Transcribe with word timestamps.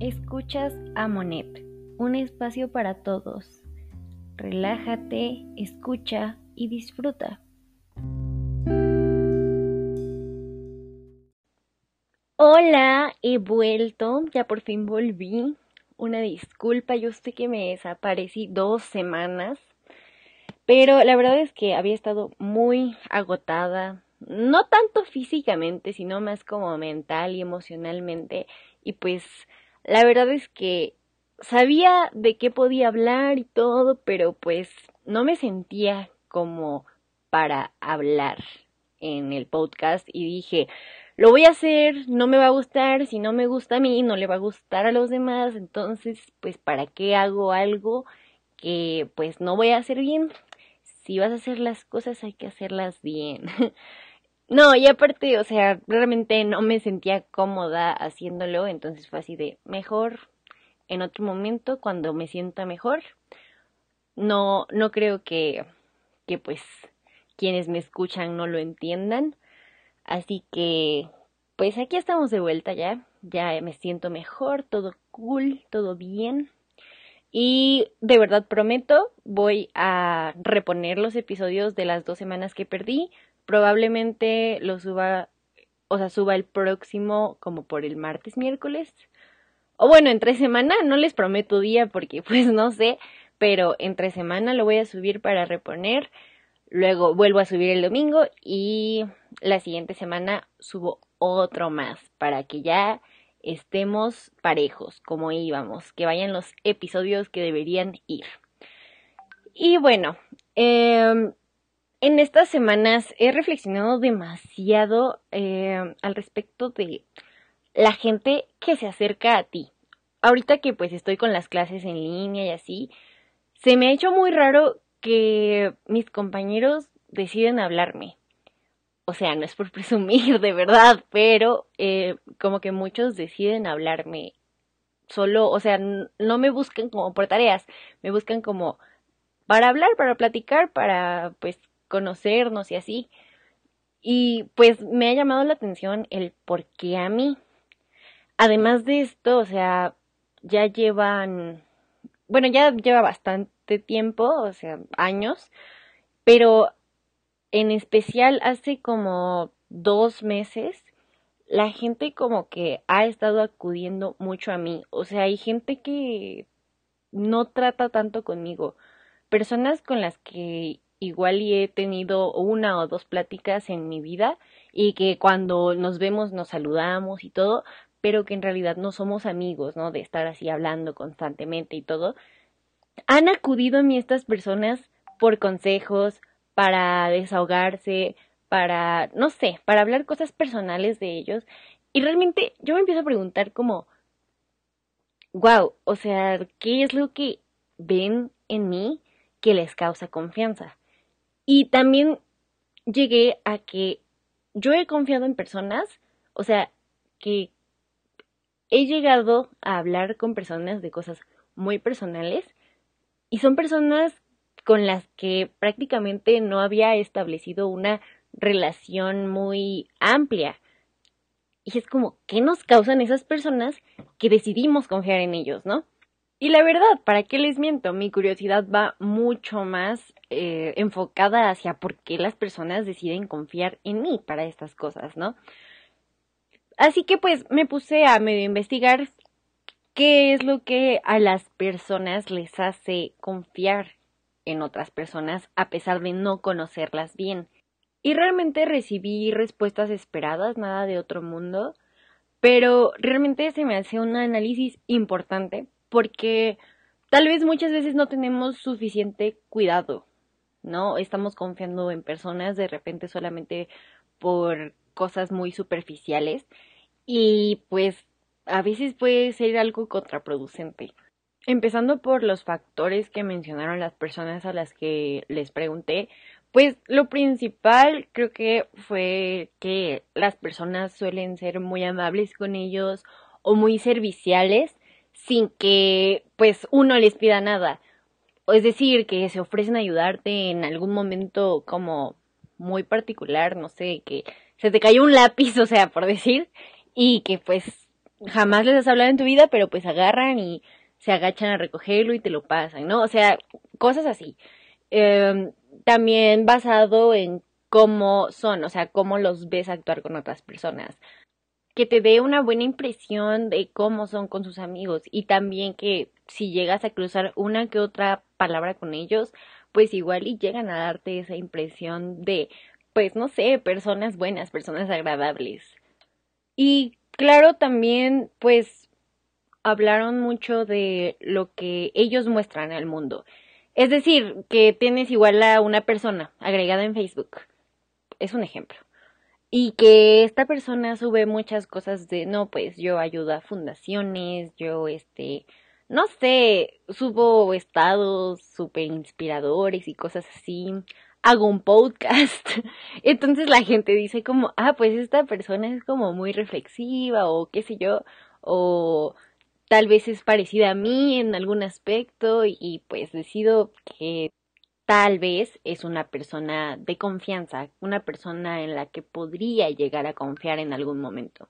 Escuchas 0.00 0.74
a 0.94 1.08
Monet, 1.08 1.64
un 1.96 2.16
espacio 2.16 2.70
para 2.70 3.02
todos. 3.02 3.62
Relájate, 4.36 5.42
escucha 5.56 6.36
y 6.54 6.68
disfruta. 6.68 7.40
Hola, 12.36 13.14
he 13.22 13.38
vuelto, 13.38 14.20
ya 14.34 14.44
por 14.44 14.60
fin 14.60 14.84
volví. 14.84 15.56
Una 15.96 16.20
disculpa, 16.20 16.94
yo 16.96 17.10
sé 17.12 17.32
que 17.32 17.48
me 17.48 17.70
desaparecí 17.70 18.48
dos 18.48 18.82
semanas, 18.82 19.58
pero 20.66 21.02
la 21.04 21.16
verdad 21.16 21.40
es 21.40 21.54
que 21.54 21.74
había 21.74 21.94
estado 21.94 22.32
muy 22.36 22.98
agotada, 23.08 24.04
no 24.20 24.66
tanto 24.66 25.04
físicamente, 25.04 25.94
sino 25.94 26.20
más 26.20 26.44
como 26.44 26.76
mental 26.76 27.34
y 27.34 27.40
emocionalmente, 27.40 28.46
y 28.84 28.92
pues 28.92 29.24
la 29.86 30.04
verdad 30.04 30.28
es 30.30 30.48
que 30.48 30.94
sabía 31.40 32.10
de 32.12 32.36
qué 32.36 32.50
podía 32.50 32.88
hablar 32.88 33.38
y 33.38 33.44
todo, 33.44 34.00
pero 34.04 34.32
pues 34.32 34.68
no 35.04 35.24
me 35.24 35.36
sentía 35.36 36.10
como 36.28 36.84
para 37.30 37.72
hablar 37.80 38.42
en 38.98 39.32
el 39.32 39.46
podcast 39.46 40.08
y 40.12 40.24
dije, 40.24 40.68
lo 41.16 41.30
voy 41.30 41.44
a 41.44 41.50
hacer, 41.50 42.08
no 42.08 42.26
me 42.26 42.38
va 42.38 42.46
a 42.46 42.50
gustar, 42.50 43.06
si 43.06 43.18
no 43.18 43.32
me 43.32 43.46
gusta 43.46 43.76
a 43.76 43.80
mí, 43.80 44.02
no 44.02 44.16
le 44.16 44.26
va 44.26 44.34
a 44.34 44.38
gustar 44.38 44.86
a 44.86 44.92
los 44.92 45.08
demás, 45.08 45.54
entonces 45.54 46.20
pues 46.40 46.58
para 46.58 46.86
qué 46.86 47.14
hago 47.14 47.52
algo 47.52 48.04
que 48.56 49.08
pues 49.14 49.40
no 49.40 49.56
voy 49.56 49.70
a 49.70 49.78
hacer 49.78 50.00
bien. 50.00 50.32
Si 51.04 51.18
vas 51.20 51.30
a 51.30 51.36
hacer 51.36 51.60
las 51.60 51.84
cosas 51.84 52.24
hay 52.24 52.32
que 52.32 52.48
hacerlas 52.48 53.00
bien. 53.02 53.46
No, 54.48 54.76
y 54.76 54.86
aparte, 54.86 55.38
o 55.38 55.44
sea, 55.44 55.80
realmente 55.88 56.44
no 56.44 56.62
me 56.62 56.78
sentía 56.78 57.22
cómoda 57.22 57.92
haciéndolo, 57.92 58.68
entonces 58.68 59.08
fue 59.08 59.18
así 59.18 59.34
de 59.34 59.58
mejor 59.64 60.20
en 60.88 61.02
otro 61.02 61.24
momento 61.24 61.80
cuando 61.80 62.12
me 62.14 62.28
sienta 62.28 62.64
mejor. 62.64 63.02
No, 64.14 64.66
no 64.70 64.90
creo 64.92 65.22
que, 65.24 65.66
que 66.26 66.38
pues 66.38 66.62
quienes 67.36 67.68
me 67.68 67.78
escuchan 67.78 68.36
no 68.36 68.46
lo 68.46 68.58
entiendan. 68.58 69.36
Así 70.04 70.44
que, 70.52 71.08
pues 71.56 71.76
aquí 71.78 71.96
estamos 71.96 72.30
de 72.30 72.40
vuelta 72.40 72.72
ya. 72.72 73.04
Ya 73.22 73.60
me 73.60 73.72
siento 73.72 74.10
mejor, 74.10 74.62
todo 74.62 74.94
cool, 75.10 75.64
todo 75.70 75.96
bien. 75.96 76.50
Y 77.32 77.88
de 78.00 78.18
verdad 78.18 78.46
prometo, 78.46 79.12
voy 79.24 79.70
a 79.74 80.34
reponer 80.40 80.98
los 80.98 81.16
episodios 81.16 81.74
de 81.74 81.84
las 81.84 82.04
dos 82.04 82.18
semanas 82.18 82.54
que 82.54 82.64
perdí 82.64 83.10
probablemente 83.46 84.58
lo 84.60 84.78
suba, 84.78 85.28
o 85.88 85.98
sea, 85.98 86.10
suba 86.10 86.34
el 86.34 86.44
próximo 86.44 87.36
como 87.40 87.64
por 87.64 87.84
el 87.84 87.96
martes, 87.96 88.36
miércoles. 88.36 88.92
O 89.76 89.88
bueno, 89.88 90.10
entre 90.10 90.34
semana, 90.34 90.74
no 90.84 90.96
les 90.96 91.14
prometo 91.14 91.60
día 91.60 91.86
porque 91.86 92.22
pues 92.26 92.46
no 92.46 92.72
sé, 92.72 92.98
pero 93.38 93.76
entre 93.78 94.10
semana 94.10 94.54
lo 94.54 94.64
voy 94.64 94.78
a 94.78 94.86
subir 94.86 95.20
para 95.20 95.44
reponer. 95.44 96.10
Luego 96.68 97.14
vuelvo 97.14 97.38
a 97.38 97.44
subir 97.44 97.70
el 97.70 97.82
domingo 97.82 98.26
y 98.42 99.04
la 99.40 99.60
siguiente 99.60 99.94
semana 99.94 100.48
subo 100.58 101.00
otro 101.18 101.70
más 101.70 102.00
para 102.18 102.42
que 102.42 102.62
ya 102.62 103.00
estemos 103.40 104.32
parejos 104.42 105.00
como 105.02 105.30
íbamos, 105.30 105.92
que 105.92 106.06
vayan 106.06 106.32
los 106.32 106.52
episodios 106.64 107.28
que 107.28 107.40
deberían 107.40 108.00
ir. 108.08 108.24
Y 109.54 109.78
bueno, 109.78 110.16
eh, 110.56 111.32
en 112.06 112.20
estas 112.20 112.48
semanas 112.48 113.12
he 113.18 113.32
reflexionado 113.32 113.98
demasiado 113.98 115.20
eh, 115.32 115.94
al 116.02 116.14
respecto 116.14 116.70
de 116.70 117.04
la 117.74 117.92
gente 117.92 118.46
que 118.60 118.76
se 118.76 118.86
acerca 118.86 119.36
a 119.36 119.42
ti. 119.42 119.72
Ahorita 120.22 120.58
que 120.58 120.72
pues 120.72 120.92
estoy 120.92 121.16
con 121.16 121.32
las 121.32 121.48
clases 121.48 121.84
en 121.84 121.94
línea 121.94 122.46
y 122.46 122.50
así, 122.50 122.90
se 123.54 123.76
me 123.76 123.88
ha 123.88 123.92
hecho 123.92 124.12
muy 124.12 124.30
raro 124.30 124.80
que 125.00 125.74
mis 125.86 126.08
compañeros 126.08 126.88
deciden 127.08 127.58
hablarme. 127.58 128.16
O 129.04 129.12
sea, 129.12 129.34
no 129.34 129.44
es 129.44 129.56
por 129.56 129.70
presumir 129.72 130.38
de 130.38 130.52
verdad, 130.52 131.04
pero 131.10 131.66
eh, 131.76 132.16
como 132.38 132.60
que 132.60 132.70
muchos 132.70 133.16
deciden 133.16 133.66
hablarme 133.66 134.34
solo, 135.08 135.50
o 135.50 135.58
sea, 135.60 135.78
no 135.78 136.38
me 136.38 136.50
buscan 136.50 136.88
como 136.88 137.14
por 137.14 137.26
tareas, 137.26 137.66
me 138.02 138.10
buscan 138.12 138.42
como 138.42 138.78
para 139.46 139.68
hablar, 139.68 139.90
para 139.96 140.14
platicar, 140.16 140.70
para 140.72 141.34
pues 141.40 141.58
conocernos 141.88 142.70
y 142.70 142.76
así. 142.76 143.10
Y 144.00 144.44
pues 144.54 144.82
me 144.82 145.10
ha 145.10 145.14
llamado 145.14 145.44
la 145.44 145.54
atención 145.54 146.06
el 146.10 146.32
por 146.44 146.66
qué 146.66 146.96
a 146.96 147.08
mí. 147.08 147.36
Además 148.36 148.84
de 148.84 149.00
esto, 149.00 149.38
o 149.38 149.44
sea, 149.44 149.96
ya 150.42 150.66
llevan, 150.66 151.64
bueno, 152.28 152.48
ya 152.48 152.70
lleva 152.72 153.00
bastante 153.00 153.78
tiempo, 153.78 154.24
o 154.24 154.52
sea, 154.52 154.78
años, 154.96 155.50
pero 156.24 156.72
en 157.50 157.70
especial 157.70 158.40
hace 158.42 158.80
como 158.80 159.52
dos 159.68 160.22
meses, 160.22 160.84
la 161.46 161.70
gente 161.70 162.14
como 162.14 162.48
que 162.48 162.82
ha 162.88 163.06
estado 163.06 163.40
acudiendo 163.40 164.16
mucho 164.18 164.52
a 164.52 164.58
mí. 164.58 164.84
O 164.90 165.04
sea, 165.04 165.22
hay 165.22 165.36
gente 165.36 165.80
que 165.80 166.46
no 167.12 167.46
trata 167.46 167.88
tanto 167.88 168.24
conmigo. 168.24 168.76
Personas 169.28 169.82
con 169.82 170.00
las 170.00 170.18
que 170.18 170.80
igual 170.98 171.40
y 171.40 171.54
he 171.54 171.68
tenido 171.68 172.32
una 172.32 172.78
o 172.78 172.86
dos 172.86 173.04
pláticas 173.04 173.70
en 173.70 173.88
mi 173.88 174.00
vida 174.00 174.38
y 174.72 174.94
que 174.94 175.18
cuando 175.18 175.74
nos 175.74 175.98
vemos 175.98 176.32
nos 176.32 176.48
saludamos 176.48 177.24
y 177.24 177.30
todo, 177.30 177.64
pero 178.00 178.24
que 178.24 178.34
en 178.34 178.42
realidad 178.42 178.76
no 178.76 178.92
somos 178.92 179.26
amigos, 179.26 179.76
¿no? 179.76 179.90
De 179.90 180.00
estar 180.00 180.26
así 180.26 180.48
hablando 180.48 180.94
constantemente 180.94 181.76
y 181.76 181.82
todo. 181.82 182.14
Han 183.06 183.28
acudido 183.28 183.80
a 183.80 183.82
mí 183.82 183.98
estas 183.98 184.24
personas 184.24 184.90
por 185.18 185.38
consejos, 185.38 186.20
para 186.54 187.08
desahogarse, 187.10 188.16
para, 188.48 189.08
no 189.14 189.30
sé, 189.30 189.60
para 189.64 189.82
hablar 189.82 190.06
cosas 190.06 190.32
personales 190.32 190.98
de 191.00 191.18
ellos. 191.18 191.46
Y 191.92 192.00
realmente 192.02 192.54
yo 192.60 192.74
me 192.74 192.80
empiezo 192.80 193.00
a 193.00 193.04
preguntar 193.04 193.52
como, 193.52 193.86
wow, 195.32 195.74
o 195.84 195.96
sea, 195.96 196.38
¿qué 196.58 196.82
es 196.82 196.94
lo 196.94 197.12
que 197.12 197.40
ven 197.76 198.32
en 198.48 198.68
mí 198.70 199.02
que 199.40 199.52
les 199.54 199.74
causa 199.74 200.08
confianza? 200.08 200.78
Y 201.46 201.66
también 201.66 202.18
llegué 202.84 203.38
a 203.44 203.58
que 203.58 204.00
yo 204.52 204.72
he 204.72 204.86
confiado 204.86 205.24
en 205.24 205.34
personas, 205.34 206.00
o 206.32 206.42
sea, 206.42 206.72
que 207.18 207.50
he 208.70 208.86
llegado 208.86 209.50
a 209.62 209.78
hablar 209.78 210.16
con 210.16 210.34
personas 210.34 210.82
de 210.82 210.90
cosas 210.90 211.20
muy 211.54 211.78
personales 211.78 212.44
y 213.30 213.38
son 213.38 213.56
personas 213.56 214.22
con 214.64 214.86
las 214.86 215.06
que 215.16 215.52
prácticamente 215.60 216.40
no 216.40 216.60
había 216.60 216.96
establecido 216.96 217.68
una 217.68 218.00
relación 218.32 219.28
muy 219.28 219.88
amplia. 220.00 220.56
Y 221.62 221.78
es 221.78 221.86
como, 221.86 222.18
¿qué 222.26 222.40
nos 222.40 222.64
causan 222.64 223.00
esas 223.00 223.24
personas 223.24 223.76
que 224.18 224.28
decidimos 224.28 224.88
confiar 224.88 225.20
en 225.20 225.34
ellos, 225.34 225.64
no? 225.64 225.84
Y 226.38 226.50
la 226.50 226.62
verdad, 226.62 227.00
¿para 227.04 227.22
qué 227.22 227.38
les 227.38 227.58
miento? 227.58 227.92
Mi 227.92 228.10
curiosidad 228.10 228.66
va 228.68 228.96
mucho 228.98 229.64
más 229.64 230.12
eh, 230.30 230.74
enfocada 230.76 231.50
hacia 231.50 231.74
por 231.74 231.96
qué 231.96 232.18
las 232.18 232.34
personas 232.34 232.86
deciden 232.86 233.28
confiar 233.28 233.78
en 233.84 234.02
mí 234.02 234.20
para 234.26 234.44
estas 234.44 234.74
cosas, 234.74 235.16
¿no? 235.16 235.36
Así 236.76 237.04
que 237.04 237.16
pues 237.16 237.44
me 237.50 237.66
puse 237.66 238.04
a 238.04 238.18
medio 238.18 238.44
investigar 238.44 239.08
qué 239.94 240.34
es 240.34 240.42
lo 240.42 240.62
que 240.62 241.00
a 241.04 241.18
las 241.18 241.48
personas 241.50 242.30
les 242.30 242.58
hace 242.60 243.14
confiar 243.20 243.92
en 244.44 244.62
otras 244.62 244.90
personas 244.90 245.48
a 245.56 245.70
pesar 245.70 246.00
de 246.00 246.12
no 246.12 246.40
conocerlas 246.40 247.16
bien. 247.16 247.48
Y 248.02 248.14
realmente 248.14 248.64
recibí 248.64 249.32
respuestas 249.32 249.90
esperadas, 249.90 250.58
nada 250.58 250.86
de 250.86 250.98
otro 250.98 251.22
mundo, 251.22 251.74
pero 252.40 252.92
realmente 252.98 253.50
se 253.52 253.64
me 253.64 253.76
hace 253.76 253.98
un 253.98 254.16
análisis 254.16 254.78
importante 254.86 255.66
porque 255.88 256.58
tal 257.10 257.26
vez 257.26 257.44
muchas 257.44 257.72
veces 257.72 257.94
no 257.94 258.06
tenemos 258.06 258.58
suficiente 258.58 259.38
cuidado, 259.48 260.06
¿no? 260.66 260.98
Estamos 260.98 261.34
confiando 261.34 261.90
en 261.90 262.02
personas 262.02 262.56
de 262.56 262.68
repente 262.68 263.08
solamente 263.08 263.68
por 264.18 264.74
cosas 264.94 265.32
muy 265.32 265.52
superficiales 265.52 266.46
y 267.06 267.62
pues 267.68 268.06
a 268.46 268.62
veces 268.62 268.94
puede 268.94 269.32
ser 269.32 269.58
algo 269.58 269.88
contraproducente. 269.88 270.92
Empezando 271.46 271.98
por 271.98 272.22
los 272.24 272.42
factores 272.44 273.08
que 273.08 273.22
mencionaron 273.22 273.78
las 273.78 273.94
personas 273.94 274.44
a 274.44 274.52
las 274.52 274.74
que 274.74 275.24
les 275.28 275.52
pregunté, 275.52 276.08
pues 276.50 276.76
lo 276.86 277.08
principal 277.08 278.08
creo 278.12 278.32
que 278.32 278.68
fue 278.74 279.50
que 279.60 280.02
las 280.14 280.36
personas 280.36 280.92
suelen 280.92 281.36
ser 281.36 281.60
muy 281.60 281.84
amables 281.84 282.34
con 282.34 282.56
ellos 282.56 283.04
o 283.42 283.54
muy 283.54 283.78
serviciales 283.78 284.76
sin 285.12 285.48
que 285.50 286.24
pues 286.36 286.66
uno 286.70 286.98
les 286.98 287.14
pida 287.14 287.40
nada. 287.40 287.80
Es 288.48 288.62
decir, 288.62 289.06
que 289.06 289.28
se 289.28 289.40
ofrecen 289.40 289.76
a 289.76 289.80
ayudarte 289.80 290.50
en 290.50 290.64
algún 290.64 290.92
momento 290.92 291.64
como 291.66 292.16
muy 292.58 292.82
particular, 292.84 293.56
no 293.56 293.68
sé, 293.68 294.02
que 294.04 294.24
se 294.56 294.70
te 294.70 294.80
cayó 294.80 295.02
un 295.02 295.12
lápiz, 295.12 295.58
o 295.58 295.66
sea, 295.66 295.88
por 295.88 296.06
decir, 296.06 296.48
y 296.94 297.22
que 297.22 297.38
pues 297.38 297.88
jamás 298.26 298.64
les 298.64 298.76
has 298.76 298.88
hablado 298.88 299.10
en 299.10 299.16
tu 299.16 299.24
vida, 299.24 299.48
pero 299.48 299.68
pues 299.68 299.86
agarran 299.86 300.38
y 300.38 300.62
se 300.98 301.12
agachan 301.12 301.50
a 301.50 301.58
recogerlo 301.58 302.14
y 302.14 302.20
te 302.20 302.30
lo 302.30 302.42
pasan, 302.42 302.86
¿no? 302.88 303.02
O 303.02 303.08
sea, 303.08 303.38
cosas 303.78 304.06
así. 304.06 304.36
Em, 304.90 305.52
también 305.84 306.46
basado 306.46 307.14
en 307.14 307.42
cómo 307.68 308.30
son, 308.32 308.64
o 308.64 308.68
sea, 308.70 308.88
cómo 308.88 309.18
los 309.18 309.48
ves 309.48 309.68
actuar 309.68 310.02
con 310.02 310.16
otras 310.16 310.42
personas. 310.42 310.98
Que 311.74 311.86
te 311.86 312.00
dé 312.00 312.20
una 312.20 312.42
buena 312.42 312.64
impresión 312.64 313.50
de 313.50 313.70
cómo 313.72 314.06
son 314.06 314.28
con 314.28 314.44
sus 314.44 314.58
amigos 314.58 315.02
y 315.10 315.24
también 315.26 315.74
que 315.74 316.10
si 316.26 316.52
llegas 316.52 316.84
a 316.84 316.90
cruzar 316.90 317.32
una 317.36 317.68
que 317.68 317.80
otra 317.80 318.24
palabra 318.36 318.74
con 318.74 318.94
ellos, 318.94 319.32
pues 319.72 319.94
igual 319.94 320.26
y 320.26 320.38
llegan 320.38 320.70
a 320.70 320.78
darte 320.78 321.18
esa 321.18 321.36
impresión 321.36 322.22
de, 322.22 322.48
pues 322.92 323.14
no 323.14 323.28
sé, 323.28 323.58
personas 323.58 324.16
buenas, 324.16 324.50
personas 324.50 324.90
agradables. 324.90 325.76
Y 326.56 326.98
claro, 327.12 327.54
también 327.54 328.30
pues 328.38 328.88
hablaron 329.62 330.20
mucho 330.20 330.64
de 330.64 331.16
lo 331.20 331.52
que 331.54 331.90
ellos 331.94 332.28
muestran 332.28 332.72
al 332.72 332.86
mundo. 332.86 333.24
Es 333.74 333.90
decir, 333.90 334.44
que 334.48 334.72
tienes 334.72 335.10
igual 335.10 335.42
a 335.42 335.60
una 335.60 335.82
persona 335.82 336.32
agregada 336.38 336.84
en 336.84 336.94
Facebook. 336.94 337.40
Es 338.18 338.32
un 338.32 338.42
ejemplo. 338.42 338.78
Y 339.50 339.72
que 339.72 340.24
esta 340.24 340.46
persona 340.46 340.96
sube 340.96 341.26
muchas 341.26 341.66
cosas 341.66 342.08
de, 342.08 342.26
no, 342.26 342.50
pues 342.50 342.76
yo 342.76 342.98
ayudo 342.98 343.32
a 343.34 343.40
fundaciones, 343.40 344.54
yo 344.56 344.88
este, 344.88 345.46
no 345.88 346.06
sé, 346.20 346.80
subo 346.88 347.54
estados 347.54 348.42
súper 348.42 348.84
inspiradores 348.84 349.88
y 349.88 349.94
cosas 349.94 350.26
así. 350.34 350.72
Hago 351.22 351.46
un 351.46 351.60
podcast. 351.60 352.46
Entonces 353.02 353.48
la 353.48 353.62
gente 353.62 353.92
dice 353.92 354.22
como, 354.22 354.52
ah, 354.56 354.74
pues 354.76 354.92
esta 354.98 355.24
persona 355.24 355.68
es 355.74 355.84
como 355.84 356.12
muy 356.12 356.32
reflexiva 356.32 357.28
o 357.30 357.50
qué 357.50 357.62
sé 357.62 357.76
yo, 357.78 358.02
o 358.40 359.14
tal 359.68 359.88
vez 359.88 360.08
es 360.08 360.22
parecida 360.22 360.70
a 360.70 360.74
mí 360.74 361.20
en 361.20 361.34
algún 361.34 361.62
aspecto 361.62 362.44
y 362.44 362.82
pues 362.88 363.12
decido 363.12 363.72
que 363.84 364.32
tal 364.86 365.18
vez 365.18 365.60
es 365.64 365.84
una 365.84 366.08
persona 366.08 366.76
de 366.78 366.96
confianza, 366.98 367.70
una 367.80 368.04
persona 368.04 368.62
en 368.62 368.74
la 368.76 368.86
que 368.86 369.02
podría 369.02 369.70
llegar 369.70 370.06
a 370.06 370.14
confiar 370.14 370.58
en 370.60 370.72
algún 370.72 371.00
momento. 371.00 371.48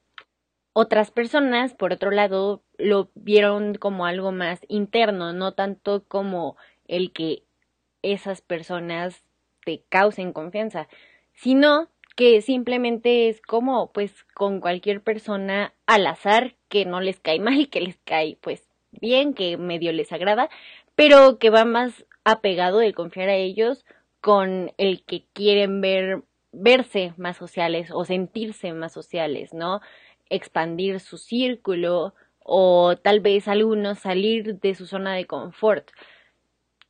Otras 0.79 1.11
personas, 1.11 1.73
por 1.73 1.95
otro 1.95 2.11
lado, 2.11 2.63
lo 2.77 3.09
vieron 3.15 3.77
como 3.77 4.05
algo 4.05 4.31
más 4.31 4.61
interno, 4.69 5.33
no 5.33 5.55
tanto 5.55 6.05
como 6.07 6.59
el 6.87 7.15
que 7.15 7.45
esas 8.03 8.43
personas 8.43 9.25
te 9.65 9.83
causen 9.89 10.35
confianza, 10.35 10.87
sino 11.33 11.89
que 12.15 12.43
simplemente 12.43 13.31
es 13.31 13.41
como 13.41 13.91
pues 13.91 14.27
con 14.35 14.61
cualquier 14.61 15.01
persona 15.01 15.73
al 15.87 16.07
azar 16.07 16.57
que 16.69 16.85
no 16.85 17.01
les 17.01 17.21
cae 17.21 17.41
mal, 17.41 17.71
que 17.71 17.81
les 17.81 17.97
cae 18.05 18.37
pues 18.43 18.69
bien, 18.91 19.33
que 19.33 19.57
medio 19.57 19.95
les 19.95 20.13
agrada, 20.13 20.51
pero 20.95 21.39
que 21.39 21.49
va 21.49 21.65
más 21.65 22.05
apegado 22.23 22.81
de 22.81 22.93
confiar 22.93 23.31
a 23.31 23.37
ellos 23.37 23.87
con 24.21 24.73
el 24.77 25.05
que 25.05 25.25
quieren 25.33 25.81
ver 25.81 26.23
verse 26.53 27.15
más 27.17 27.39
sociales 27.39 27.91
o 27.93 28.05
sentirse 28.05 28.75
más 28.75 28.93
sociales, 28.93 29.55
¿no? 29.55 29.81
Expandir 30.31 31.01
su 31.01 31.19
círculo 31.19 32.15
o 32.39 32.97
tal 32.97 33.21
vez 33.21 33.49
algunos 33.49 33.99
salir 33.99 34.59
de 34.61 34.75
su 34.75 34.87
zona 34.87 35.15
de 35.15 35.27
confort. 35.27 35.91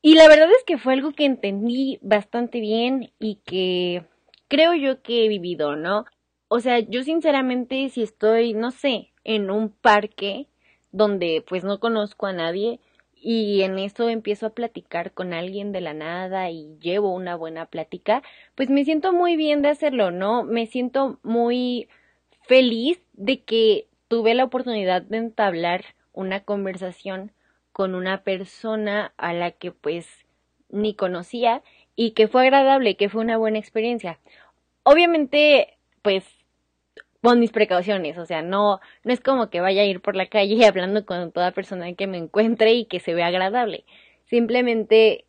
Y 0.02 0.14
la 0.14 0.28
verdad 0.28 0.48
es 0.50 0.62
que 0.64 0.78
fue 0.78 0.92
algo 0.92 1.12
que 1.12 1.24
entendí 1.24 1.98
bastante 2.02 2.60
bien 2.60 3.12
y 3.18 3.40
que 3.44 4.04
creo 4.48 4.74
yo 4.74 5.02
que 5.02 5.24
he 5.24 5.28
vivido, 5.28 5.76
¿no? 5.76 6.04
O 6.48 6.60
sea, 6.60 6.78
yo 6.78 7.02
sinceramente 7.02 7.88
si 7.88 8.02
estoy, 8.02 8.54
no 8.54 8.70
sé, 8.70 9.12
en 9.24 9.50
un 9.50 9.70
parque 9.70 10.46
donde 10.92 11.44
pues 11.46 11.64
no 11.64 11.80
conozco 11.80 12.26
a 12.26 12.32
nadie 12.32 12.78
y 13.14 13.62
en 13.62 13.78
eso 13.78 14.08
empiezo 14.08 14.46
a 14.46 14.54
platicar 14.54 15.12
con 15.12 15.32
alguien 15.32 15.72
de 15.72 15.80
la 15.80 15.94
nada 15.94 16.50
y 16.50 16.78
llevo 16.78 17.12
una 17.12 17.34
buena 17.34 17.66
plática, 17.66 18.22
pues 18.54 18.70
me 18.70 18.84
siento 18.84 19.12
muy 19.12 19.36
bien 19.36 19.62
de 19.62 19.70
hacerlo, 19.70 20.12
¿no? 20.12 20.44
Me 20.44 20.66
siento 20.66 21.18
muy 21.24 21.88
feliz 22.42 23.00
de 23.16 23.42
que 23.42 23.88
tuve 24.08 24.34
la 24.34 24.44
oportunidad 24.44 25.02
de 25.02 25.18
entablar 25.18 25.84
una 26.12 26.40
conversación 26.40 27.32
con 27.72 27.94
una 27.94 28.22
persona 28.22 29.12
a 29.18 29.32
la 29.34 29.50
que 29.50 29.72
pues 29.72 30.06
ni 30.70 30.94
conocía 30.94 31.62
y 31.94 32.12
que 32.12 32.28
fue 32.28 32.42
agradable, 32.42 32.96
que 32.96 33.08
fue 33.08 33.22
una 33.22 33.36
buena 33.36 33.58
experiencia. 33.58 34.18
Obviamente, 34.82 35.76
pues 36.02 36.24
con 37.22 37.40
mis 37.40 37.50
precauciones, 37.52 38.18
o 38.18 38.26
sea, 38.26 38.40
no 38.42 38.80
no 39.04 39.12
es 39.12 39.20
como 39.20 39.50
que 39.50 39.60
vaya 39.60 39.82
a 39.82 39.84
ir 39.84 40.00
por 40.00 40.16
la 40.16 40.26
calle 40.26 40.64
hablando 40.66 41.04
con 41.04 41.32
toda 41.32 41.50
persona 41.52 41.92
que 41.94 42.06
me 42.06 42.18
encuentre 42.18 42.72
y 42.72 42.86
que 42.86 43.00
se 43.00 43.14
vea 43.14 43.26
agradable. 43.26 43.84
Simplemente 44.24 45.25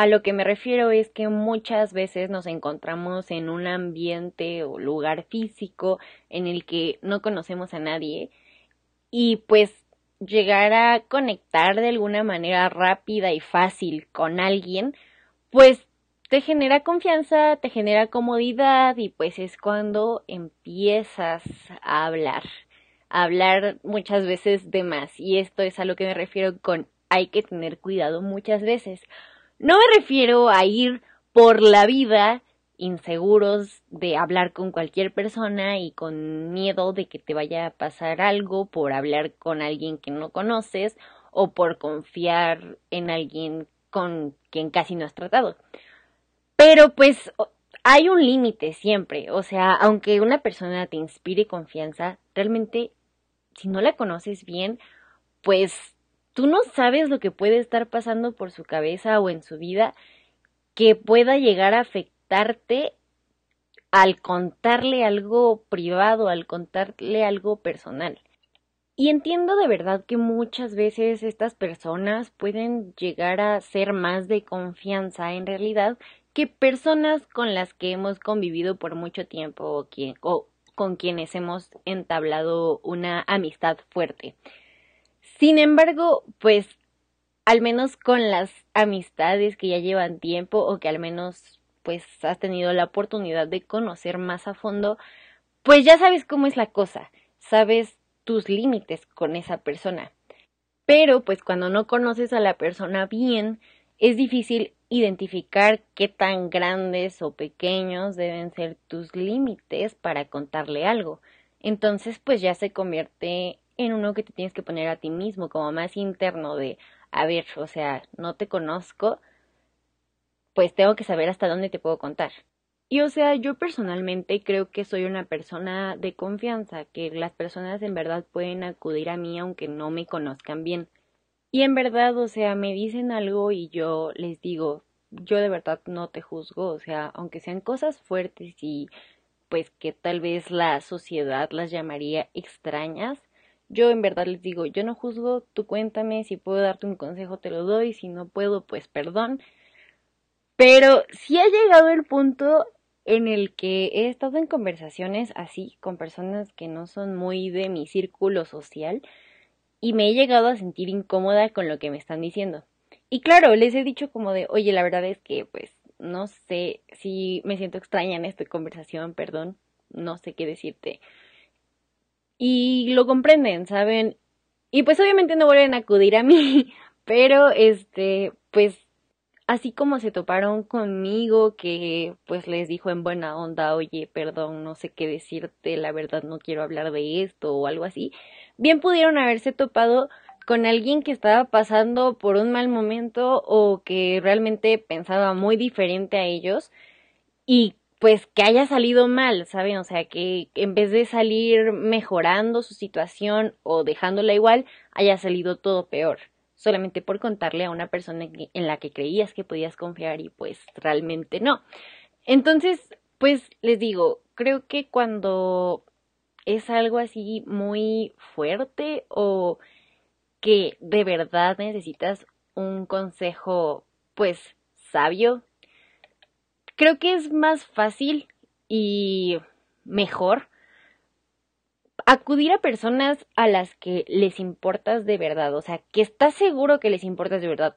a 0.00 0.06
lo 0.06 0.22
que 0.22 0.32
me 0.32 0.44
refiero 0.44 0.90
es 0.90 1.10
que 1.10 1.28
muchas 1.28 1.92
veces 1.92 2.30
nos 2.30 2.46
encontramos 2.46 3.30
en 3.30 3.50
un 3.50 3.66
ambiente 3.66 4.64
o 4.64 4.78
lugar 4.78 5.24
físico 5.24 5.98
en 6.30 6.46
el 6.46 6.64
que 6.64 6.98
no 7.02 7.20
conocemos 7.20 7.74
a 7.74 7.80
nadie 7.80 8.30
y 9.10 9.44
pues 9.46 9.84
llegar 10.18 10.72
a 10.72 11.00
conectar 11.00 11.76
de 11.76 11.90
alguna 11.90 12.24
manera 12.24 12.70
rápida 12.70 13.34
y 13.34 13.40
fácil 13.40 14.08
con 14.10 14.40
alguien, 14.40 14.96
pues 15.50 15.86
te 16.30 16.40
genera 16.40 16.80
confianza, 16.80 17.56
te 17.56 17.68
genera 17.68 18.06
comodidad 18.06 18.96
y 18.96 19.10
pues 19.10 19.38
es 19.38 19.58
cuando 19.58 20.24
empiezas 20.28 21.42
a 21.82 22.06
hablar. 22.06 22.44
A 23.10 23.24
hablar 23.24 23.76
muchas 23.82 24.24
veces 24.26 24.70
de 24.70 24.82
más 24.82 25.20
y 25.20 25.36
esto 25.36 25.62
es 25.62 25.78
a 25.78 25.84
lo 25.84 25.94
que 25.94 26.06
me 26.06 26.14
refiero 26.14 26.58
con 26.62 26.86
hay 27.10 27.26
que 27.26 27.42
tener 27.42 27.78
cuidado 27.80 28.22
muchas 28.22 28.62
veces. 28.62 29.02
No 29.60 29.76
me 29.76 29.84
refiero 30.00 30.48
a 30.48 30.64
ir 30.64 31.02
por 31.34 31.60
la 31.60 31.84
vida 31.84 32.42
inseguros 32.78 33.82
de 33.90 34.16
hablar 34.16 34.54
con 34.54 34.72
cualquier 34.72 35.12
persona 35.12 35.78
y 35.78 35.90
con 35.90 36.50
miedo 36.54 36.94
de 36.94 37.08
que 37.08 37.18
te 37.18 37.34
vaya 37.34 37.66
a 37.66 37.70
pasar 37.70 38.22
algo 38.22 38.64
por 38.64 38.94
hablar 38.94 39.34
con 39.34 39.60
alguien 39.60 39.98
que 39.98 40.12
no 40.12 40.30
conoces 40.30 40.96
o 41.30 41.52
por 41.52 41.76
confiar 41.76 42.78
en 42.90 43.10
alguien 43.10 43.68
con 43.90 44.34
quien 44.48 44.70
casi 44.70 44.94
no 44.94 45.04
has 45.04 45.12
tratado. 45.12 45.58
Pero 46.56 46.94
pues 46.94 47.30
hay 47.84 48.08
un 48.08 48.24
límite 48.24 48.72
siempre, 48.72 49.30
o 49.30 49.42
sea, 49.42 49.74
aunque 49.74 50.22
una 50.22 50.40
persona 50.40 50.86
te 50.86 50.96
inspire 50.96 51.46
confianza, 51.46 52.18
realmente 52.34 52.92
si 53.56 53.68
no 53.68 53.82
la 53.82 53.94
conoces 53.94 54.46
bien, 54.46 54.78
pues 55.42 55.94
tú 56.40 56.46
no 56.46 56.62
sabes 56.72 57.10
lo 57.10 57.18
que 57.20 57.30
puede 57.30 57.58
estar 57.58 57.86
pasando 57.86 58.32
por 58.32 58.50
su 58.50 58.64
cabeza 58.64 59.20
o 59.20 59.28
en 59.28 59.42
su 59.42 59.58
vida 59.58 59.92
que 60.72 60.94
pueda 60.96 61.36
llegar 61.36 61.74
a 61.74 61.80
afectarte 61.80 62.94
al 63.90 64.22
contarle 64.22 65.04
algo 65.04 65.64
privado, 65.68 66.28
al 66.28 66.46
contarle 66.46 67.26
algo 67.26 67.56
personal. 67.56 68.20
Y 68.96 69.10
entiendo 69.10 69.54
de 69.54 69.68
verdad 69.68 70.06
que 70.06 70.16
muchas 70.16 70.74
veces 70.74 71.22
estas 71.22 71.54
personas 71.54 72.30
pueden 72.30 72.94
llegar 72.94 73.42
a 73.42 73.60
ser 73.60 73.92
más 73.92 74.26
de 74.26 74.42
confianza 74.42 75.34
en 75.34 75.44
realidad 75.44 75.98
que 76.32 76.46
personas 76.46 77.26
con 77.26 77.52
las 77.52 77.74
que 77.74 77.90
hemos 77.90 78.18
convivido 78.18 78.76
por 78.76 78.94
mucho 78.94 79.26
tiempo 79.26 79.64
o, 79.64 79.88
o 80.22 80.48
con 80.74 80.96
quienes 80.96 81.34
hemos 81.34 81.68
entablado 81.84 82.80
una 82.82 83.24
amistad 83.26 83.76
fuerte. 83.90 84.36
Sin 85.40 85.58
embargo, 85.58 86.22
pues 86.38 86.68
al 87.46 87.62
menos 87.62 87.96
con 87.96 88.30
las 88.30 88.52
amistades 88.74 89.56
que 89.56 89.68
ya 89.68 89.78
llevan 89.78 90.20
tiempo 90.20 90.58
o 90.58 90.78
que 90.78 90.90
al 90.90 90.98
menos 90.98 91.58
pues 91.82 92.04
has 92.22 92.38
tenido 92.38 92.74
la 92.74 92.84
oportunidad 92.84 93.48
de 93.48 93.62
conocer 93.62 94.18
más 94.18 94.46
a 94.46 94.52
fondo, 94.52 94.98
pues 95.62 95.82
ya 95.82 95.96
sabes 95.96 96.26
cómo 96.26 96.46
es 96.46 96.58
la 96.58 96.66
cosa, 96.66 97.10
sabes 97.38 97.96
tus 98.24 98.50
límites 98.50 99.06
con 99.06 99.34
esa 99.34 99.56
persona. 99.56 100.12
Pero 100.84 101.22
pues 101.24 101.42
cuando 101.42 101.70
no 101.70 101.86
conoces 101.86 102.34
a 102.34 102.40
la 102.40 102.58
persona 102.58 103.06
bien, 103.06 103.60
es 103.96 104.18
difícil 104.18 104.74
identificar 104.90 105.80
qué 105.94 106.08
tan 106.08 106.50
grandes 106.50 107.22
o 107.22 107.32
pequeños 107.32 108.14
deben 108.14 108.52
ser 108.52 108.76
tus 108.88 109.16
límites 109.16 109.94
para 109.94 110.26
contarle 110.26 110.84
algo. 110.84 111.22
Entonces, 111.60 112.18
pues 112.18 112.42
ya 112.42 112.54
se 112.54 112.72
convierte 112.72 113.58
en 113.84 113.92
uno 113.94 114.14
que 114.14 114.22
te 114.22 114.32
tienes 114.32 114.52
que 114.52 114.62
poner 114.62 114.88
a 114.88 114.96
ti 114.96 115.10
mismo, 115.10 115.48
como 115.48 115.72
más 115.72 115.96
interno 115.96 116.56
de, 116.56 116.78
a 117.10 117.26
ver, 117.26 117.46
o 117.56 117.66
sea, 117.66 118.02
no 118.16 118.34
te 118.34 118.48
conozco, 118.48 119.20
pues 120.54 120.74
tengo 120.74 120.96
que 120.96 121.04
saber 121.04 121.28
hasta 121.28 121.48
dónde 121.48 121.70
te 121.70 121.78
puedo 121.78 121.98
contar. 121.98 122.32
Y 122.88 123.02
o 123.02 123.08
sea, 123.08 123.34
yo 123.36 123.54
personalmente 123.54 124.42
creo 124.42 124.70
que 124.70 124.84
soy 124.84 125.04
una 125.04 125.24
persona 125.24 125.96
de 125.96 126.14
confianza, 126.14 126.84
que 126.86 127.10
las 127.10 127.32
personas 127.32 127.82
en 127.82 127.94
verdad 127.94 128.26
pueden 128.32 128.64
acudir 128.64 129.10
a 129.10 129.16
mí 129.16 129.38
aunque 129.38 129.68
no 129.68 129.90
me 129.90 130.06
conozcan 130.06 130.64
bien. 130.64 130.88
Y 131.52 131.62
en 131.62 131.74
verdad, 131.74 132.16
o 132.18 132.28
sea, 132.28 132.54
me 132.54 132.72
dicen 132.74 133.12
algo 133.12 133.52
y 133.52 133.68
yo 133.68 134.12
les 134.14 134.40
digo, 134.40 134.84
yo 135.10 135.38
de 135.38 135.48
verdad 135.48 135.80
no 135.86 136.08
te 136.08 136.20
juzgo, 136.20 136.68
o 136.72 136.80
sea, 136.80 137.06
aunque 137.06 137.40
sean 137.40 137.60
cosas 137.60 138.00
fuertes 138.02 138.56
y 138.62 138.88
pues 139.48 139.70
que 139.72 139.92
tal 139.92 140.20
vez 140.20 140.50
la 140.50 140.80
sociedad 140.80 141.50
las 141.52 141.70
llamaría 141.70 142.28
extrañas, 142.34 143.20
Yo 143.72 143.90
en 143.90 144.02
verdad 144.02 144.26
les 144.26 144.42
digo, 144.42 144.66
yo 144.66 144.82
no 144.82 144.96
juzgo, 144.96 145.42
tú 145.54 145.64
cuéntame, 145.64 146.24
si 146.24 146.36
puedo 146.36 146.58
darte 146.60 146.86
un 146.86 146.96
consejo 146.96 147.38
te 147.38 147.50
lo 147.50 147.62
doy, 147.62 147.92
si 147.92 148.08
no 148.08 148.28
puedo, 148.28 148.66
pues 148.66 148.88
perdón. 148.88 149.40
Pero 150.56 151.04
sí 151.12 151.38
ha 151.38 151.46
llegado 151.48 151.88
el 151.88 152.04
punto 152.04 152.66
en 153.04 153.28
el 153.28 153.54
que 153.54 153.86
he 153.94 154.08
estado 154.08 154.38
en 154.38 154.48
conversaciones 154.48 155.32
así 155.36 155.76
con 155.80 155.96
personas 155.96 156.52
que 156.52 156.66
no 156.66 156.88
son 156.88 157.14
muy 157.16 157.48
de 157.48 157.68
mi 157.68 157.86
círculo 157.86 158.44
social 158.44 159.02
y 159.80 159.92
me 159.92 160.08
he 160.08 160.14
llegado 160.14 160.48
a 160.48 160.56
sentir 160.56 160.88
incómoda 160.88 161.48
con 161.50 161.68
lo 161.68 161.78
que 161.78 161.90
me 161.90 161.98
están 161.98 162.20
diciendo. 162.20 162.64
Y 163.08 163.20
claro, 163.20 163.54
les 163.54 163.74
he 163.74 163.84
dicho 163.84 164.10
como 164.10 164.32
de, 164.32 164.46
oye, 164.50 164.72
la 164.72 164.82
verdad 164.82 165.04
es 165.04 165.18
que 165.18 165.44
pues 165.46 165.76
no 165.98 166.26
sé 166.26 166.82
si 166.92 167.40
me 167.44 167.56
siento 167.56 167.78
extraña 167.78 168.16
en 168.16 168.24
esta 168.24 168.44
conversación, 168.44 169.14
perdón, 169.14 169.58
no 169.90 170.18
sé 170.18 170.34
qué 170.34 170.44
decirte. 170.44 171.00
Y 172.42 172.94
lo 172.94 173.06
comprenden, 173.06 173.66
¿saben? 173.66 174.16
Y 174.70 174.82
pues 174.84 174.98
obviamente 174.98 175.36
no 175.36 175.44
vuelven 175.44 175.74
a 175.74 175.78
acudir 175.78 176.16
a 176.16 176.22
mí, 176.22 176.72
pero 177.04 177.50
este, 177.50 178.32
pues 178.50 178.86
así 179.46 179.72
como 179.72 180.00
se 180.00 180.10
toparon 180.10 180.62
conmigo, 180.62 181.54
que 181.54 182.14
pues 182.26 182.48
les 182.48 182.66
dijo 182.66 182.88
en 182.88 183.02
buena 183.04 183.36
onda, 183.36 183.74
oye, 183.74 184.08
perdón, 184.10 184.64
no 184.64 184.74
sé 184.74 184.88
qué 184.88 185.06
decirte, 185.06 185.76
la 185.76 185.92
verdad 185.92 186.22
no 186.22 186.38
quiero 186.38 186.62
hablar 186.62 186.92
de 186.92 187.22
esto 187.24 187.54
o 187.54 187.66
algo 187.66 187.84
así, 187.84 188.12
bien 188.56 188.80
pudieron 188.80 189.18
haberse 189.18 189.52
topado 189.52 190.08
con 190.46 190.64
alguien 190.64 191.02
que 191.02 191.12
estaba 191.12 191.44
pasando 191.44 192.16
por 192.16 192.36
un 192.36 192.52
mal 192.52 192.68
momento 192.68 193.42
o 193.46 193.82
que 193.84 194.20
realmente 194.22 194.78
pensaba 194.78 195.34
muy 195.34 195.56
diferente 195.58 196.16
a 196.16 196.24
ellos 196.24 196.72
y 197.44 197.74
pues 198.00 198.26
que 198.34 198.42
haya 198.42 198.66
salido 198.66 199.06
mal, 199.06 199.46
¿saben? 199.46 199.76
O 199.78 199.84
sea, 199.84 200.06
que 200.06 200.50
en 200.54 200.74
vez 200.74 200.90
de 200.90 201.04
salir 201.04 201.72
mejorando 201.72 202.62
su 202.62 202.74
situación 202.74 203.54
o 203.62 203.84
dejándola 203.84 204.34
igual, 204.34 204.66
haya 204.92 205.16
salido 205.18 205.56
todo 205.56 205.88
peor 205.88 206.18
solamente 206.60 207.00
por 207.00 207.20
contarle 207.20 207.64
a 207.64 207.70
una 207.70 207.86
persona 207.86 208.28
en 208.34 208.66
la 208.66 208.76
que 208.76 208.90
creías 208.92 209.32
que 209.32 209.44
podías 209.44 209.76
confiar 209.76 210.20
y 210.20 210.28
pues 210.28 210.60
realmente 210.74 211.40
no. 211.40 211.62
Entonces, 212.26 212.94
pues 213.16 213.48
les 213.62 213.78
digo, 213.78 214.20
creo 214.34 214.66
que 214.66 214.90
cuando 214.90 215.84
es 216.44 216.68
algo 216.68 216.98
así 216.98 217.42
muy 217.46 218.14
fuerte 218.34 219.06
o 219.08 219.58
que 220.40 220.76
de 220.80 221.04
verdad 221.04 221.56
necesitas 221.58 222.26
un 222.54 222.84
consejo 222.84 223.86
pues 224.14 224.38
sabio, 224.74 225.42
creo 226.80 226.98
que 226.98 227.12
es 227.12 227.30
más 227.30 227.66
fácil 227.66 228.26
y 228.66 229.38
mejor 229.84 230.48
acudir 232.06 232.52
a 232.52 232.62
personas 232.62 233.26
a 233.36 233.48
las 233.48 233.74
que 233.74 234.06
les 234.08 234.40
importas 234.40 235.04
de 235.04 235.18
verdad, 235.18 235.54
o 235.54 235.60
sea, 235.60 235.82
que 235.92 236.00
estás 236.00 236.32
seguro 236.32 236.80
que 236.80 236.88
les 236.88 237.04
importas 237.04 237.42
de 237.42 237.48
verdad. 237.48 237.76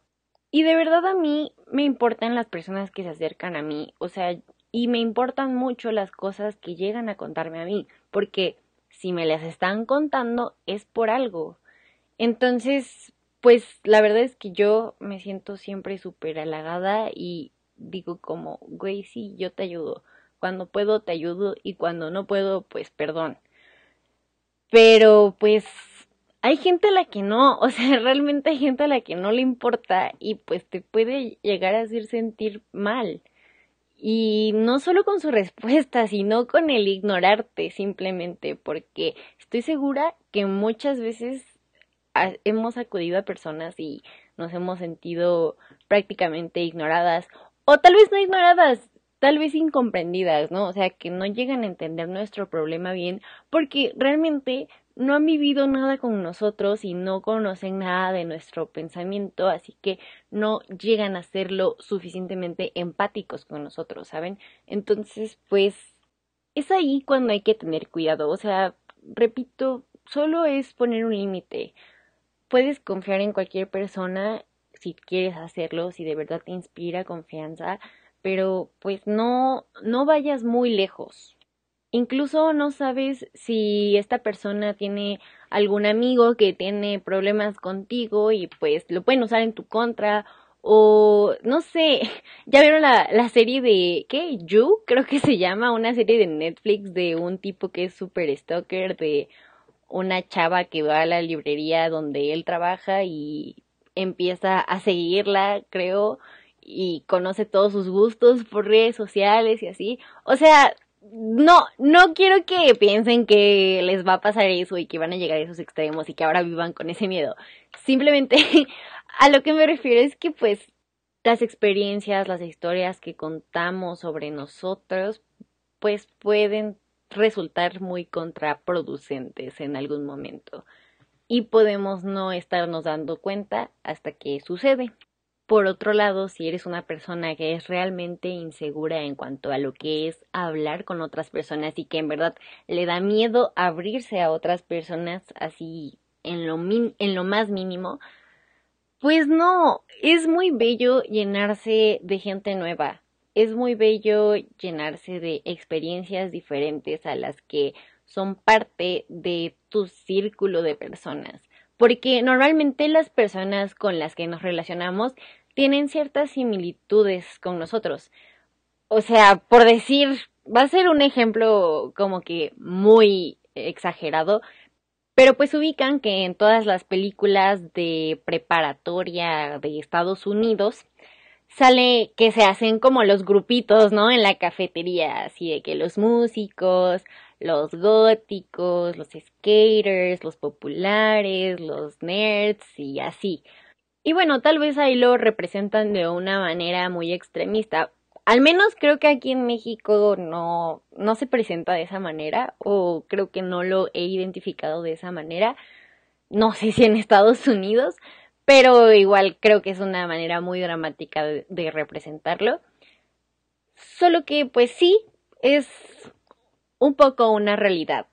Y 0.52 0.64
de 0.64 0.78
verdad 0.78 1.06
a 1.06 1.16
mí 1.16 1.52
me 1.70 1.84
importan 1.84 2.34
las 2.34 2.46
personas 2.46 2.92
que 2.92 3.04
se 3.04 3.10
acercan 3.10 3.58
a 3.58 3.62
mí, 3.62 3.94
o 3.98 4.08
sea, 4.08 4.40
y 4.72 4.88
me 4.88 5.00
importan 5.00 5.54
mucho 5.54 5.92
las 5.92 6.10
cosas 6.10 6.56
que 6.56 6.76
llegan 6.76 7.10
a 7.10 7.18
contarme 7.18 7.60
a 7.60 7.66
mí, 7.66 7.90
porque 8.10 8.56
si 8.88 9.12
me 9.12 9.26
las 9.26 9.44
están 9.44 9.86
contando 9.86 10.56
es 10.66 10.86
por 10.86 11.10
algo. 11.10 11.58
Entonces, 12.18 13.12
pues 13.42 13.82
la 13.84 14.00
verdad 14.00 14.20
es 14.20 14.38
que 14.38 14.54
yo 14.54 14.96
me 15.00 15.20
siento 15.20 15.58
siempre 15.58 15.98
súper 15.98 16.40
halagada 16.40 17.10
y 17.14 17.52
digo 17.78 18.18
como, 18.18 18.60
güey, 18.62 19.04
sí, 19.04 19.36
yo 19.38 19.52
te 19.52 19.64
ayudo. 19.64 20.04
Cuando 20.40 20.68
puedo, 20.68 21.02
te 21.02 21.12
ayudo 21.14 21.56
y 21.64 21.76
cuando 21.76 22.12
no 22.12 22.26
puedo, 22.28 22.64
pues 22.64 22.90
perdón. 22.92 23.38
Pero 24.70 25.36
pues 25.40 25.66
hay 26.42 26.58
gente 26.58 26.90
a 26.90 26.92
la 26.92 27.06
que 27.06 27.22
no, 27.22 27.58
o 27.60 27.70
sea, 27.70 28.00
realmente 28.00 28.52
hay 28.52 28.58
gente 28.58 28.84
a 28.84 28.88
la 28.88 29.02
que 29.02 29.16
no 29.16 29.32
le 29.32 29.42
importa 29.42 30.14
y 30.20 30.36
pues 30.36 30.66
te 30.66 30.82
puede 30.82 31.38
llegar 31.42 31.76
a 31.76 31.82
hacer 31.82 32.06
sentir 32.06 32.64
mal. 32.72 33.22
Y 33.96 34.52
no 34.56 34.80
solo 34.80 35.06
con 35.06 35.20
su 35.22 35.32
respuesta, 35.32 36.08
sino 36.08 36.48
con 36.48 36.70
el 36.70 36.88
ignorarte 36.88 37.72
simplemente, 37.72 38.56
porque 38.56 39.16
estoy 39.40 39.62
segura 39.62 40.16
que 40.32 40.46
muchas 40.46 41.00
veces 41.00 41.46
hemos 42.44 42.78
acudido 42.78 43.18
a 43.18 43.24
personas 43.24 43.80
y 43.80 44.04
nos 44.38 44.54
hemos 44.54 44.80
sentido 44.80 45.58
prácticamente 45.88 46.62
ignoradas, 46.62 47.28
o 47.66 47.78
tal 47.80 47.94
vez 47.96 48.12
no 48.12 48.20
ignoradas, 48.20 48.90
tal 49.20 49.40
vez 49.40 49.56
incomprendidas, 49.56 50.52
¿no? 50.52 50.68
O 50.68 50.74
sea, 50.74 50.90
que 50.90 51.10
no 51.10 51.26
llegan 51.26 51.64
a 51.64 51.68
entender 51.68 52.10
nuestro 52.10 52.50
problema 52.50 52.92
bien 52.94 53.22
porque 53.50 53.94
realmente 53.96 54.68
no 54.96 55.16
han 55.16 55.26
vivido 55.26 55.66
nada 55.68 55.98
con 55.98 56.22
nosotros 56.24 56.86
y 56.86 56.94
no 56.94 57.22
conocen 57.22 57.80
nada 57.80 58.12
de 58.12 58.26
nuestro 58.26 58.70
pensamiento, 58.70 59.48
así 59.48 59.76
que 59.82 60.00
no 60.30 60.60
llegan 60.62 61.16
a 61.16 61.24
ser 61.24 61.52
lo 61.52 61.78
suficientemente 61.80 62.72
empáticos 62.76 63.46
con 63.46 63.64
nosotros, 63.64 64.08
¿saben? 64.10 64.40
Entonces, 64.68 65.40
pues 65.50 65.76
es 66.56 66.72
ahí 66.72 67.02
cuando 67.06 67.34
hay 67.34 67.42
que 67.42 67.56
tener 67.56 67.90
cuidado, 67.90 68.30
o 68.30 68.38
sea, 68.38 68.76
repito, 69.02 69.84
solo 70.06 70.46
es 70.46 70.74
poner 70.74 71.06
un 71.06 71.16
límite. 71.16 71.74
Puedes 72.50 72.80
confiar 72.80 73.22
en 73.22 73.34
cualquier 73.34 73.70
persona 73.70 74.46
si 74.84 74.94
quieres 74.94 75.38
hacerlo, 75.38 75.92
si 75.92 76.04
de 76.04 76.16
verdad 76.16 76.42
te 76.46 76.52
inspira 76.52 77.06
confianza, 77.06 77.80
pero 78.22 78.70
pues 78.80 79.08
no, 79.08 79.66
no 79.82 80.06
vayas 80.06 80.44
muy 80.44 80.70
lejos. 80.72 81.38
Incluso 81.92 82.54
no 82.54 82.72
sabes 82.72 83.28
si 83.34 83.98
esta 83.98 84.20
persona 84.20 84.74
tiene 84.74 85.20
algún 85.50 85.86
amigo 85.86 86.36
que 86.36 86.54
tiene 86.54 87.00
problemas 87.00 87.58
contigo 87.60 88.32
y 88.32 88.48
pues 88.60 88.86
lo 88.90 89.04
pueden 89.04 89.24
usar 89.24 89.42
en 89.42 89.54
tu 89.54 89.66
contra 89.68 90.26
o 90.62 91.36
no 91.44 91.62
sé, 91.62 92.02
ya 92.46 92.62
vieron 92.62 92.82
la, 92.82 93.08
la 93.12 93.30
serie 93.30 93.62
de, 93.62 94.06
¿qué? 94.10 94.38
You, 94.40 94.84
creo 94.88 95.06
que 95.06 95.20
se 95.20 95.38
llama, 95.38 95.72
una 95.72 95.94
serie 95.94 96.18
de 96.18 96.28
Netflix 96.28 96.94
de 96.94 97.16
un 97.16 97.38
tipo 97.38 97.70
que 97.70 97.86
es 97.86 97.94
super 97.94 98.36
stalker 98.38 98.98
de 98.98 99.30
una 99.90 100.28
chava 100.28 100.66
que 100.66 100.84
va 100.84 101.02
a 101.02 101.06
la 101.06 101.22
librería 101.22 101.90
donde 101.90 102.34
él 102.34 102.46
trabaja 102.46 103.04
y 103.04 103.63
empieza 103.96 104.60
a 104.60 104.80
seguirla, 104.80 105.64
creo, 105.70 106.20
y 106.62 107.04
conoce 107.08 107.46
todos 107.46 107.74
sus 107.74 107.90
gustos 107.90 108.44
por 108.46 108.68
redes 108.68 108.96
sociales 108.96 109.62
y 109.64 109.68
así. 109.68 110.00
O 110.24 110.36
sea, 110.36 110.76
no, 111.12 111.66
no 111.78 112.14
quiero 112.14 112.46
que 112.46 112.76
piensen 112.76 113.26
que 113.26 113.82
les 113.84 114.06
va 114.08 114.14
a 114.16 114.22
pasar 114.22 114.46
eso 114.50 114.78
y 114.78 114.86
que 114.86 115.00
van 115.00 115.14
a 115.14 115.18
llegar 115.18 115.38
a 115.38 115.42
esos 115.42 115.60
extremos 115.60 116.10
y 116.10 116.14
que 116.14 116.24
ahora 116.24 116.44
vivan 116.44 116.74
con 116.74 116.90
ese 116.90 117.08
miedo. 117.08 117.36
Simplemente 117.84 118.38
a 119.20 119.30
lo 119.30 119.44
que 119.44 119.54
me 119.54 119.66
refiero 119.68 120.02
es 120.02 120.16
que 120.16 120.32
pues 120.32 120.72
las 121.24 121.42
experiencias, 121.42 122.28
las 122.28 122.42
historias 122.42 123.00
que 123.00 123.16
contamos 123.16 124.00
sobre 124.00 124.32
nosotros 124.32 125.22
pues 125.80 126.08
pueden 126.20 126.78
resultar 127.10 127.82
muy 127.82 128.06
contraproducentes 128.06 129.60
en 129.60 129.76
algún 129.76 130.06
momento 130.06 130.66
y 131.34 131.42
podemos 131.42 132.04
no 132.04 132.32
estarnos 132.32 132.84
dando 132.84 133.18
cuenta 133.18 133.72
hasta 133.82 134.12
que 134.12 134.40
sucede. 134.40 134.94
Por 135.48 135.66
otro 135.66 135.92
lado, 135.92 136.30
si 136.30 136.48
eres 136.48 136.68
una 136.68 136.86
persona 136.86 137.36
que 137.36 137.56
es 137.56 137.66
realmente 137.66 138.28
insegura 138.28 139.02
en 139.02 139.16
cuanto 139.16 139.52
a 139.52 139.58
lo 139.58 139.74
que 139.74 140.08
es 140.08 140.24
hablar 140.32 140.86
con 140.86 141.02
otras 141.02 141.32
personas 141.32 141.74
y 141.78 141.86
que 141.86 141.98
en 141.98 142.08
verdad 142.08 142.36
le 142.68 142.86
da 142.86 143.00
miedo 143.00 143.52
abrirse 143.56 144.22
a 144.22 144.30
otras 144.30 144.62
personas 144.62 145.24
así 145.34 145.98
en 146.22 146.46
lo, 146.46 146.56
en 147.00 147.16
lo 147.16 147.24
más 147.24 147.50
mínimo, 147.50 148.00
pues 149.00 149.28
no, 149.28 149.86
es 150.04 150.28
muy 150.28 150.52
bello 150.52 151.02
llenarse 151.02 152.00
de 152.04 152.20
gente 152.20 152.54
nueva, 152.54 153.02
es 153.34 153.56
muy 153.56 153.74
bello 153.74 154.36
llenarse 154.36 155.20
de 155.20 155.42
experiencias 155.46 156.32
diferentes 156.32 157.08
a 157.08 157.16
las 157.16 157.42
que 157.42 157.74
son 158.06 158.36
parte 158.36 159.06
de 159.10 159.56
tu 159.70 159.88
círculo 159.88 160.62
de 160.62 160.76
personas 160.76 161.42
porque 161.78 162.22
normalmente 162.22 162.88
las 162.88 163.10
personas 163.10 163.76
con 163.76 164.00
las 164.00 164.16
que 164.16 164.28
nos 164.28 164.42
relacionamos 164.42 165.14
tienen 165.54 165.90
ciertas 165.90 166.32
similitudes 166.32 167.40
con 167.40 167.60
nosotros. 167.60 168.12
O 168.88 169.02
sea, 169.02 169.44
por 169.50 169.66
decir, 169.66 170.18
va 170.46 170.62
a 170.62 170.68
ser 170.68 170.88
un 170.88 171.02
ejemplo 171.02 171.94
como 171.96 172.22
que 172.22 172.54
muy 172.58 173.38
exagerado, 173.56 174.42
pero 175.16 175.36
pues 175.36 175.54
ubican 175.54 176.00
que 176.00 176.26
en 176.26 176.36
todas 176.36 176.66
las 176.66 176.84
películas 176.84 177.74
de 177.74 178.22
preparatoria 178.26 179.60
de 179.60 179.80
Estados 179.80 180.26
Unidos 180.26 180.86
sale 181.50 182.14
que 182.16 182.32
se 182.32 182.44
hacen 182.44 182.80
como 182.80 183.04
los 183.04 183.26
grupitos, 183.26 183.92
¿no? 183.92 184.10
En 184.10 184.24
la 184.24 184.36
cafetería, 184.36 185.26
así 185.26 185.52
de 185.52 185.62
que 185.62 185.76
los 185.76 185.98
músicos, 185.98 187.04
los 187.40 187.74
góticos, 187.74 188.98
los 188.98 189.10
skaters, 189.10 190.24
los 190.24 190.38
populares, 190.38 191.60
los 191.60 192.02
nerds 192.02 192.66
y 192.78 193.00
así. 193.00 193.44
Y 194.04 194.14
bueno, 194.14 194.42
tal 194.42 194.60
vez 194.60 194.78
ahí 194.78 194.96
lo 194.96 195.18
representan 195.18 195.94
de 195.94 196.10
una 196.10 196.40
manera 196.40 196.90
muy 196.90 197.14
extremista. 197.14 197.92
Al 198.26 198.42
menos 198.42 198.76
creo 198.80 199.00
que 199.00 199.08
aquí 199.08 199.32
en 199.32 199.46
México 199.46 200.16
no, 200.18 200.84
no 200.96 201.16
se 201.16 201.28
presenta 201.28 201.74
de 201.74 201.84
esa 201.84 202.00
manera 202.00 202.56
o 202.58 203.06
creo 203.08 203.32
que 203.32 203.42
no 203.42 203.64
lo 203.64 203.90
he 203.94 204.06
identificado 204.06 204.82
de 204.82 204.94
esa 204.94 205.12
manera. 205.12 205.56
no 206.30 206.54
sé 206.54 206.72
si 206.72 206.86
en 206.86 206.96
Estados 206.98 207.48
Unidos, 207.48 207.96
pero 208.46 208.92
igual 208.94 209.38
creo 209.40 209.62
que 209.62 209.70
es 209.72 209.80
una 209.80 210.08
manera 210.08 210.42
muy 210.42 210.60
dramática 210.60 211.24
de, 211.24 211.72
representarlo. 211.72 212.62
Solo 213.76 214.26
que 214.26 214.46
pues 214.46 214.72
sí, 214.72 215.00
es 215.42 215.68
un 216.84 216.96
poco 216.96 217.32
una 217.32 217.56
realidad. 217.56 218.08